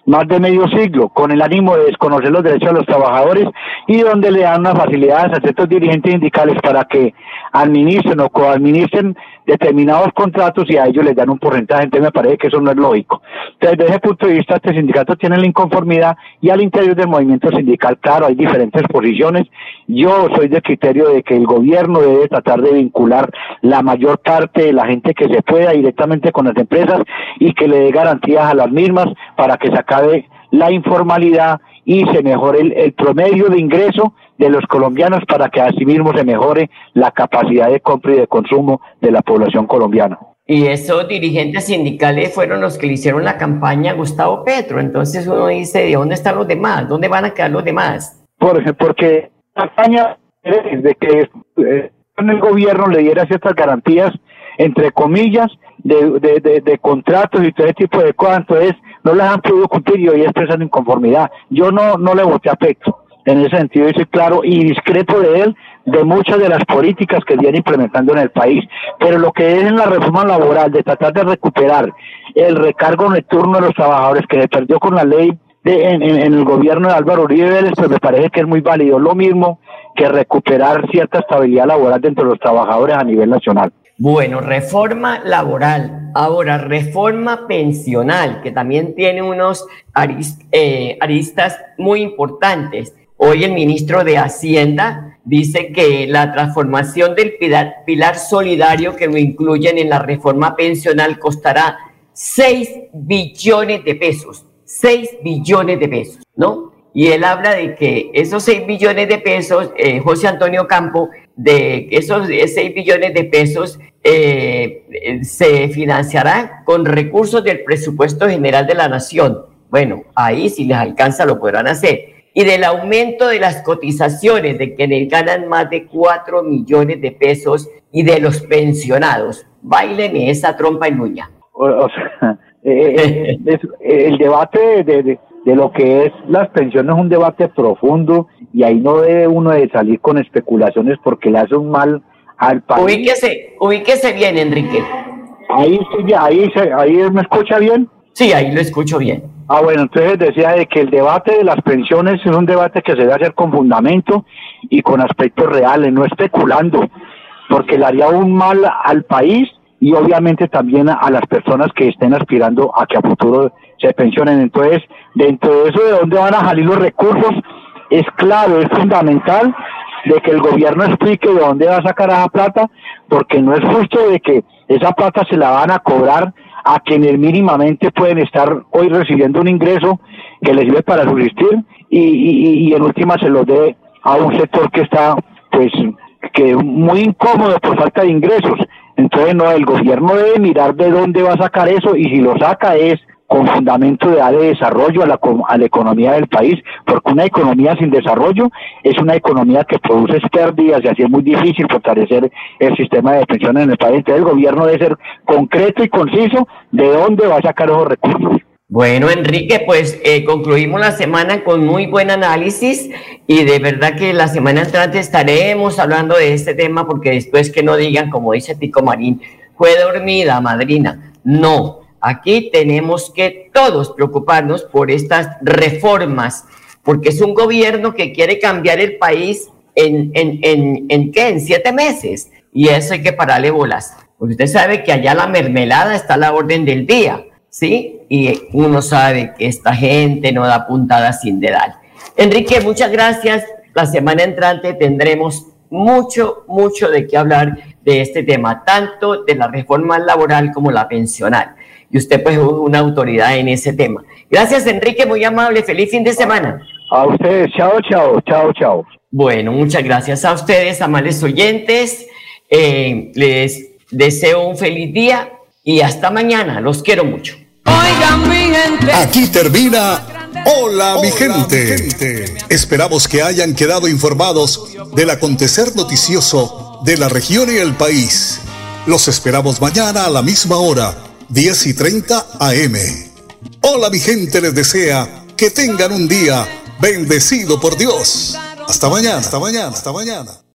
más 0.05 0.27
de 0.27 0.39
medio 0.39 0.67
siglo, 0.67 1.09
con 1.09 1.31
el 1.31 1.41
ánimo 1.41 1.75
de 1.75 1.85
desconocer 1.85 2.31
los 2.31 2.43
derechos 2.43 2.69
de 2.69 2.75
los 2.75 2.85
trabajadores 2.85 3.47
y 3.87 4.01
donde 4.01 4.31
le 4.31 4.41
dan 4.41 4.61
unas 4.61 4.75
facilidades 4.75 5.33
a 5.33 5.41
ciertos 5.41 5.67
dirigentes 5.67 6.11
sindicales 6.11 6.61
para 6.61 6.83
que 6.85 7.13
administren 7.51 8.19
o 8.19 8.29
coadministren 8.29 9.17
determinados 9.45 10.09
contratos 10.13 10.65
y 10.69 10.77
a 10.77 10.85
ellos 10.85 11.05
les 11.05 11.15
dan 11.15 11.29
un 11.29 11.39
porcentaje, 11.39 11.83
entonces 11.83 12.05
me 12.05 12.11
parece 12.11 12.37
que 12.37 12.47
eso 12.47 12.59
no 12.61 12.71
es 12.71 12.77
lógico. 12.77 13.21
Entonces, 13.53 13.77
desde 13.77 13.91
ese 13.91 13.99
punto 13.99 14.27
de 14.27 14.33
vista, 14.33 14.55
este 14.55 14.73
sindicato 14.73 15.15
tiene 15.15 15.37
la 15.37 15.45
inconformidad 15.45 16.17
y 16.41 16.49
al 16.49 16.61
interior 16.61 16.95
del 16.95 17.07
movimiento 17.07 17.49
sindical, 17.49 17.97
claro, 17.99 18.25
hay 18.27 18.35
diferentes 18.35 18.83
posiciones. 18.83 19.47
Yo 19.87 20.27
soy 20.35 20.47
del 20.47 20.61
criterio 20.61 21.09
de 21.09 21.23
que 21.23 21.35
el 21.35 21.45
gobierno 21.45 22.01
debe 22.01 22.27
tratar 22.27 22.61
de 22.61 22.73
vincular 22.73 23.29
la 23.61 23.81
mayor 23.81 24.19
parte 24.19 24.63
de 24.63 24.73
la 24.73 24.85
gente 24.85 25.13
que 25.13 25.27
se 25.27 25.41
pueda 25.41 25.71
directamente 25.71 26.31
con 26.31 26.45
las 26.45 26.57
empresas 26.57 27.01
y 27.39 27.53
que 27.53 27.67
le 27.67 27.79
dé 27.79 27.91
garantías 27.91 28.51
a 28.51 28.55
las 28.55 28.71
mismas 28.71 29.07
para 29.35 29.57
que 29.57 29.69
se 29.69 29.77
acabe 29.77 30.27
la 30.51 30.71
informalidad 30.71 31.59
y 31.85 32.03
se 32.05 32.23
mejore 32.23 32.61
el, 32.61 32.93
promedio 32.93 33.47
de 33.47 33.59
ingreso 33.59 34.13
de 34.37 34.49
los 34.49 34.65
colombianos 34.67 35.23
para 35.27 35.49
que 35.49 35.61
asimismo 35.61 36.15
se 36.15 36.23
mejore 36.23 36.69
la 36.93 37.11
capacidad 37.11 37.69
de 37.69 37.79
compra 37.79 38.13
y 38.13 38.17
de 38.17 38.27
consumo 38.27 38.81
de 39.01 39.11
la 39.11 39.21
población 39.21 39.67
colombiana. 39.67 40.19
Y 40.47 40.67
esos 40.67 41.07
dirigentes 41.07 41.65
sindicales 41.65 42.33
fueron 42.33 42.61
los 42.61 42.77
que 42.77 42.85
le 42.85 42.93
hicieron 42.93 43.23
la 43.23 43.37
campaña 43.37 43.91
a 43.91 43.95
Gustavo 43.95 44.43
Petro. 44.43 44.79
Entonces 44.79 45.25
uno 45.25 45.47
dice, 45.47 45.83
¿de 45.83 45.93
dónde 45.93 46.13
están 46.13 46.35
los 46.35 46.47
demás? 46.47 46.87
¿Dónde 46.87 47.07
van 47.07 47.25
a 47.25 47.31
quedar 47.31 47.49
los 47.49 47.63
demás? 47.63 48.23
Por, 48.37 48.63
porque 48.75 49.31
la 49.55 49.63
campaña 49.63 50.17
de 50.43 50.95
que 50.99 51.29
eh, 51.57 51.91
el 52.17 52.39
gobierno 52.39 52.87
le 52.87 52.99
diera 52.99 53.25
ciertas 53.25 53.55
garantías, 53.55 54.11
entre 54.59 54.91
comillas, 54.91 55.47
de, 55.79 56.19
de, 56.19 56.61
de, 56.61 56.77
contratos 56.77 57.43
y 57.43 57.51
todo 57.51 57.65
ese 57.65 57.73
tipo 57.75 57.99
de 58.01 58.13
cosas. 58.13 58.39
Entonces, 58.39 58.73
no 59.03 59.13
las 59.13 59.33
han 59.33 59.41
podido 59.41 59.67
cumplir 59.67 59.99
y 59.99 60.09
hoy 60.09 60.21
expresan 60.21 60.61
inconformidad. 60.61 61.31
Yo 61.49 61.71
no, 61.71 61.97
no 61.97 62.13
le 62.13 62.23
voté 62.23 62.49
a 62.49 62.55
Petro. 62.55 63.04
En 63.25 63.41
ese 63.41 63.57
sentido, 63.57 63.87
dice 63.87 64.05
claro 64.05 64.41
y 64.43 64.63
discrepo 64.63 65.19
de 65.19 65.41
él 65.41 65.55
de 65.85 66.03
muchas 66.03 66.39
de 66.39 66.49
las 66.49 66.63
políticas 66.65 67.23
que 67.25 67.35
viene 67.35 67.57
implementando 67.57 68.13
en 68.13 68.19
el 68.19 68.31
país. 68.31 68.63
Pero 68.99 69.17
lo 69.17 69.31
que 69.31 69.57
es 69.57 69.63
en 69.63 69.75
la 69.75 69.85
reforma 69.85 70.25
laboral, 70.25 70.71
de 70.71 70.83
tratar 70.83 71.13
de 71.13 71.23
recuperar 71.23 71.91
el 72.33 72.55
recargo 72.55 73.09
nocturno 73.09 73.55
de 73.55 73.67
los 73.67 73.73
trabajadores 73.73 74.25
que 74.27 74.41
se 74.41 74.47
perdió 74.47 74.79
con 74.79 74.95
la 74.95 75.03
ley 75.03 75.31
de, 75.63 75.89
en, 75.89 76.03
en, 76.03 76.33
el 76.33 76.43
gobierno 76.43 76.87
de 76.87 76.93
Álvaro 76.93 77.23
Uribe 77.23 77.49
Vélez, 77.49 77.73
pues 77.75 77.89
me 77.89 77.99
parece 77.99 78.29
que 78.29 78.41
es 78.41 78.47
muy 78.47 78.61
válido. 78.61 78.99
Lo 78.99 79.15
mismo 79.15 79.59
que 79.95 80.07
recuperar 80.07 80.87
cierta 80.91 81.19
estabilidad 81.19 81.65
laboral 81.65 82.01
dentro 82.01 82.23
de 82.23 82.31
los 82.31 82.39
trabajadores 82.39 82.95
a 82.95 83.03
nivel 83.03 83.29
nacional. 83.29 83.71
Bueno, 83.97 84.41
reforma 84.41 85.19
laboral. 85.23 86.11
Ahora, 86.13 86.57
reforma 86.57 87.47
pensional, 87.47 88.41
que 88.41 88.51
también 88.51 88.93
tiene 88.93 89.21
unos 89.21 89.65
eh, 90.51 90.97
aristas 90.99 91.57
muy 91.77 92.01
importantes. 92.01 92.93
Hoy 93.17 93.43
el 93.45 93.53
ministro 93.53 94.03
de 94.03 94.17
Hacienda 94.17 95.19
dice 95.23 95.71
que 95.71 96.05
la 96.05 96.33
transformación 96.33 97.15
del 97.15 97.37
pilar, 97.37 97.83
pilar 97.85 98.17
solidario 98.17 98.95
que 98.95 99.07
lo 99.07 99.17
incluyen 99.17 99.77
en 99.77 99.89
la 99.89 99.99
reforma 99.99 100.55
pensional 100.55 101.17
costará 101.17 101.77
6 102.13 102.69
billones 102.93 103.85
de 103.85 103.95
pesos. 103.95 104.45
6 104.65 105.17
billones 105.23 105.79
de 105.79 105.87
pesos, 105.87 106.23
¿no? 106.35 106.73
Y 106.93 107.07
él 107.07 107.23
habla 107.23 107.53
de 107.55 107.75
que 107.75 108.09
esos 108.13 108.43
6 108.43 108.65
billones 108.67 109.07
de 109.07 109.17
pesos, 109.19 109.71
eh, 109.77 109.99
José 109.99 110.27
Antonio 110.27 110.67
Campo, 110.67 111.09
de 111.35 111.87
esos 111.91 112.27
6 112.27 112.73
billones 112.73 113.13
de 113.13 113.25
pesos 113.25 113.79
eh, 114.03 115.21
se 115.23 115.69
financiará 115.69 116.63
con 116.65 116.85
recursos 116.85 117.43
del 117.43 117.63
presupuesto 117.63 118.27
general 118.27 118.65
de 118.65 118.75
la 118.75 118.87
nación. 118.87 119.45
Bueno, 119.69 120.03
ahí 120.15 120.49
si 120.49 120.65
les 120.65 120.77
alcanza 120.77 121.25
lo 121.25 121.39
podrán 121.39 121.67
hacer. 121.67 122.14
Y 122.35 122.43
del 122.43 122.63
aumento 122.63 123.27
de 123.27 123.39
las 123.39 123.63
cotizaciones 123.63 124.59
de 124.59 124.75
quienes 124.75 125.09
ganan 125.09 125.47
más 125.47 125.69
de 125.71 125.87
4 125.87 126.43
millones 126.43 127.01
de 127.01 127.11
pesos 127.11 127.67
y 127.91 128.03
de 128.03 128.19
los 128.19 128.41
pensionados. 128.41 129.47
Bailen 129.63 130.15
esa 130.17 130.55
trompa 130.55 130.87
en 130.87 130.99
uña. 130.99 131.31
O, 131.53 131.87
sea, 131.89 132.37
eh, 132.63 133.39
eh, 133.45 133.59
el 133.79 134.17
debate 134.17 134.83
de, 134.83 135.17
de 135.45 135.55
lo 135.55 135.71
que 135.71 136.07
es 136.07 136.13
las 136.27 136.49
pensiones 136.49 136.93
es 136.93 137.01
un 137.01 137.07
debate 137.07 137.47
profundo 137.47 138.27
y 138.51 138.63
ahí 138.63 138.79
no 138.79 138.97
debe 138.97 139.27
uno 139.27 139.51
de 139.51 139.69
salir 139.69 140.01
con 140.01 140.17
especulaciones 140.17 140.97
porque 141.03 141.29
le 141.29 141.39
hace 141.39 141.55
un 141.55 141.69
mal 141.69 142.01
al 142.37 142.63
país. 142.63 142.83
Ubíquese, 142.83 143.55
ubíquese 143.59 144.13
bien, 144.13 144.37
Enrique. 144.37 144.83
Ahí, 145.49 145.79
ahí, 146.17 146.51
ahí 146.77 147.11
me 147.11 147.21
escucha 147.21 147.59
bien. 147.59 147.87
Sí, 148.13 148.33
ahí 148.33 148.51
lo 148.51 148.59
escucho 148.59 148.97
bien. 148.97 149.34
Ah, 149.47 149.61
bueno, 149.61 149.83
entonces 149.83 150.17
decía 150.17 150.53
de 150.53 150.65
que 150.65 150.81
el 150.81 150.89
debate 150.89 151.37
de 151.37 151.43
las 151.43 151.61
pensiones 151.61 152.19
es 152.25 152.35
un 152.35 152.47
debate 152.47 152.81
que 152.81 152.93
se 152.93 152.99
debe 152.99 153.13
hacer 153.13 153.35
con 153.35 153.51
fundamento 153.51 154.25
y 154.69 154.81
con 154.81 155.01
aspectos 155.01 155.45
reales, 155.45 155.93
no 155.93 156.03
especulando, 156.03 156.89
porque 157.47 157.77
le 157.77 157.85
haría 157.85 158.07
un 158.07 158.33
mal 158.33 158.59
al 158.83 159.03
país 159.03 159.47
y 159.79 159.93
obviamente 159.93 160.47
también 160.47 160.89
a, 160.89 161.11
las 161.11 161.27
personas 161.27 161.67
que 161.75 161.89
estén 161.89 162.15
aspirando 162.15 162.71
a 162.75 162.87
que 162.87 162.97
a 162.97 163.01
futuro 163.01 163.53
se 163.79 163.93
pensionen. 163.93 164.39
Entonces, 164.39 164.81
dentro 165.13 165.63
de 165.63 165.69
eso, 165.69 165.83
¿de 165.83 165.91
dónde 165.91 166.17
van 166.17 166.33
a 166.33 166.39
salir 166.39 166.65
los 166.65 166.79
recursos? 166.79 167.35
Es 167.91 168.05
claro, 168.15 168.59
es 168.59 168.69
fundamental 168.69 169.55
de 170.05 170.21
que 170.21 170.31
el 170.31 170.41
gobierno 170.41 170.85
explique 170.85 171.31
de 171.31 171.39
dónde 171.39 171.67
va 171.67 171.77
a 171.77 171.83
sacar 171.83 172.09
esa 172.09 172.27
plata, 172.29 172.67
porque 173.09 173.39
no 173.43 173.53
es 173.53 173.63
justo 173.63 174.09
de 174.09 174.19
que 174.19 174.43
esa 174.69 174.91
plata 174.93 175.23
se 175.29 175.37
la 175.37 175.51
van 175.51 175.69
a 175.69 175.77
cobrar 175.77 176.33
a 176.65 176.79
quienes 176.79 177.17
mínimamente 177.17 177.91
pueden 177.91 178.17
estar 178.17 178.63
hoy 178.71 178.89
recibiendo 178.89 179.39
un 179.39 179.47
ingreso 179.47 179.99
que 180.41 180.53
les 180.53 180.65
sirve 180.65 180.81
para 180.81 181.03
subsistir 181.03 181.63
y, 181.89 181.99
y, 181.99 182.67
y 182.67 182.73
en 182.73 182.81
última 182.81 183.17
se 183.19 183.29
lo 183.29 183.45
dé 183.45 183.75
a 184.01 184.15
un 184.15 184.35
sector 184.37 184.71
que 184.71 184.81
está 184.81 185.15
pues 185.51 185.71
que 186.33 186.55
muy 186.55 187.01
incómodo 187.01 187.57
por 187.59 187.77
falta 187.77 188.01
de 188.01 188.09
ingresos. 188.09 188.59
Entonces 188.97 189.35
no, 189.35 189.49
el 189.51 189.65
gobierno 189.65 190.15
debe 190.15 190.39
mirar 190.39 190.75
de 190.75 190.89
dónde 190.89 191.21
va 191.21 191.33
a 191.33 191.37
sacar 191.37 191.69
eso 191.69 191.95
y 191.95 192.05
si 192.05 192.17
lo 192.17 192.35
saca 192.37 192.75
es 192.75 192.99
con 193.27 193.47
fundamento 193.47 194.09
de 194.09 194.21
de 194.21 194.47
desarrollo 194.49 195.03
a 195.03 195.07
la, 195.07 195.19
a 195.47 195.57
la 195.57 195.65
economía 195.65 196.13
del 196.13 196.27
país, 196.27 196.55
porque 196.85 197.11
una 197.11 197.25
economía 197.25 197.75
sin 197.77 197.89
desarrollo 197.89 198.49
es 198.83 198.97
una 198.99 199.15
economía 199.15 199.63
que 199.63 199.79
produce 199.79 200.19
pérdidas 200.31 200.81
y 200.83 200.87
así 200.87 201.03
es 201.03 201.09
muy 201.09 201.23
difícil 201.23 201.65
fortalecer 201.69 202.31
el 202.59 202.75
sistema 202.75 203.13
de 203.13 203.25
pensiones 203.25 203.63
en 203.63 203.71
el 203.71 203.77
país. 203.77 203.97
Entonces 203.97 204.23
el 204.23 204.29
gobierno 204.29 204.65
debe 204.65 204.79
ser 204.79 204.97
concreto 205.25 205.83
y 205.83 205.89
conciso 205.89 206.47
de 206.71 206.87
dónde 206.87 207.27
va 207.27 207.37
a 207.37 207.41
sacar 207.41 207.69
esos 207.69 207.87
recursos. 207.87 208.41
Bueno, 208.67 209.11
Enrique, 209.11 209.61
pues 209.63 209.99
eh, 210.03 210.25
concluimos 210.25 210.81
la 210.81 210.91
semana 210.91 211.43
con 211.43 211.63
muy 211.63 211.85
buen 211.85 212.09
análisis 212.09 212.89
y 213.27 213.43
de 213.43 213.59
verdad 213.59 213.95
que 213.95 214.11
la 214.11 214.27
semana 214.27 214.63
entrante 214.63 214.97
estaremos 214.97 215.77
hablando 215.77 216.17
de 216.17 216.33
este 216.33 216.55
tema 216.55 216.87
porque 216.87 217.11
después 217.11 217.51
que 217.51 217.61
no 217.61 217.77
digan, 217.77 218.09
como 218.09 218.33
dice 218.33 218.55
Tico 218.55 218.81
Marín, 218.81 219.21
fue 219.55 219.77
dormida, 219.79 220.41
madrina. 220.41 221.13
No, 221.23 221.84
Aquí 222.07 222.51
tenemos 222.51 223.09
que 223.09 223.49
todos 223.51 223.91
preocuparnos 223.93 224.61
por 224.61 224.91
estas 224.91 225.37
reformas, 225.41 226.45
porque 226.83 227.09
es 227.09 227.19
un 227.19 227.33
gobierno 227.33 227.95
que 227.95 228.13
quiere 228.13 228.37
cambiar 228.37 228.79
el 228.79 228.97
país 228.97 229.49
en, 229.73 230.11
en, 230.13 230.85
en, 230.87 231.11
qué, 231.11 231.29
en 231.29 231.41
siete 231.41 231.71
meses. 231.71 232.29
Y 232.53 232.67
eso 232.67 232.93
hay 232.93 233.01
que 233.01 233.11
pararle 233.11 233.49
bolas. 233.49 233.97
Porque 234.19 234.33
usted 234.33 234.45
sabe 234.45 234.83
que 234.83 234.91
allá 234.91 235.15
la 235.15 235.25
mermelada 235.25 235.95
está 235.95 236.13
a 236.13 236.17
la 236.17 236.31
orden 236.31 236.63
del 236.63 236.85
día, 236.85 237.25
¿sí? 237.49 238.01
Y 238.07 238.39
uno 238.53 238.83
sabe 238.83 239.33
que 239.35 239.47
esta 239.47 239.73
gente 239.73 240.31
no 240.31 240.45
da 240.45 240.67
puntada 240.67 241.11
sin 241.11 241.39
dedal. 241.39 241.73
Enrique, 242.17 242.61
muchas 242.61 242.91
gracias. 242.91 243.45
La 243.73 243.87
semana 243.87 244.21
entrante 244.21 244.75
tendremos 244.75 245.47
mucho, 245.71 246.43
mucho 246.47 246.87
de 246.91 247.07
qué 247.07 247.17
hablar 247.17 247.57
de 247.83 248.01
este 248.01 248.21
tema, 248.21 248.63
tanto 248.63 249.23
de 249.23 249.33
la 249.33 249.47
reforma 249.47 249.97
laboral 249.97 250.51
como 250.53 250.69
la 250.69 250.87
pensional. 250.87 251.55
Y 251.95 251.97
usted 251.97 252.21
pues 252.21 252.37
es 252.37 252.43
una 252.43 252.79
autoridad 252.79 253.37
en 253.37 253.47
ese 253.47 253.71
tema. 253.71 254.03
Gracias, 254.29 254.67
Enrique, 254.67 255.05
muy 255.05 255.23
amable. 255.23 255.63
Feliz 255.63 255.89
fin 255.91 256.03
de 256.03 256.11
semana. 256.11 256.61
A 256.91 257.07
ustedes, 257.07 257.49
chao, 257.55 257.79
chao, 257.89 258.19
chao, 258.19 258.51
chao. 258.51 258.85
Bueno, 259.09 259.53
muchas 259.53 259.81
gracias 259.81 260.25
a 260.25 260.33
ustedes, 260.33 260.81
amables 260.81 261.23
oyentes. 261.23 262.05
Eh, 262.49 263.13
les 263.15 263.69
deseo 263.91 264.45
un 264.45 264.57
feliz 264.57 264.93
día 264.93 265.31
y 265.63 265.79
hasta 265.79 266.11
mañana. 266.11 266.59
Los 266.59 266.83
quiero 266.83 267.05
mucho. 267.05 267.37
Oigan, 267.63 268.27
mi 268.27 268.53
gente. 268.53 268.91
Aquí 268.91 269.27
termina 269.27 270.01
Hola, 270.47 270.97
mi, 271.01 271.11
gente. 271.11 272.25
Esperamos 272.49 273.07
que 273.07 273.21
hayan 273.21 273.55
quedado 273.55 273.87
informados 273.87 274.75
del 274.93 275.11
acontecer 275.11 275.73
noticioso 275.77 276.81
de 276.83 276.97
la 276.97 277.07
región 277.07 277.49
y 277.49 277.57
el 277.57 277.73
país. 277.73 278.41
Los 278.85 279.07
esperamos 279.07 279.61
mañana 279.61 280.05
a 280.05 280.09
la 280.09 280.21
misma 280.21 280.57
hora, 280.57 280.95
10 281.29 281.67
y 281.67 281.73
30 281.73 282.27
AM. 282.39 282.75
Hola, 283.61 283.89
mi 283.89 283.99
gente 283.99 284.41
les 284.41 284.53
desea 284.53 285.25
que 285.35 285.49
tengan 285.49 285.91
un 285.91 286.07
día 286.07 286.47
bendecido 286.79 287.59
por 287.59 287.77
Dios. 287.77 288.35
Hasta 288.67 288.89
mañana, 288.89 289.17
hasta 289.17 289.39
mañana, 289.39 289.69
hasta 289.69 289.91
mañana. 289.91 290.39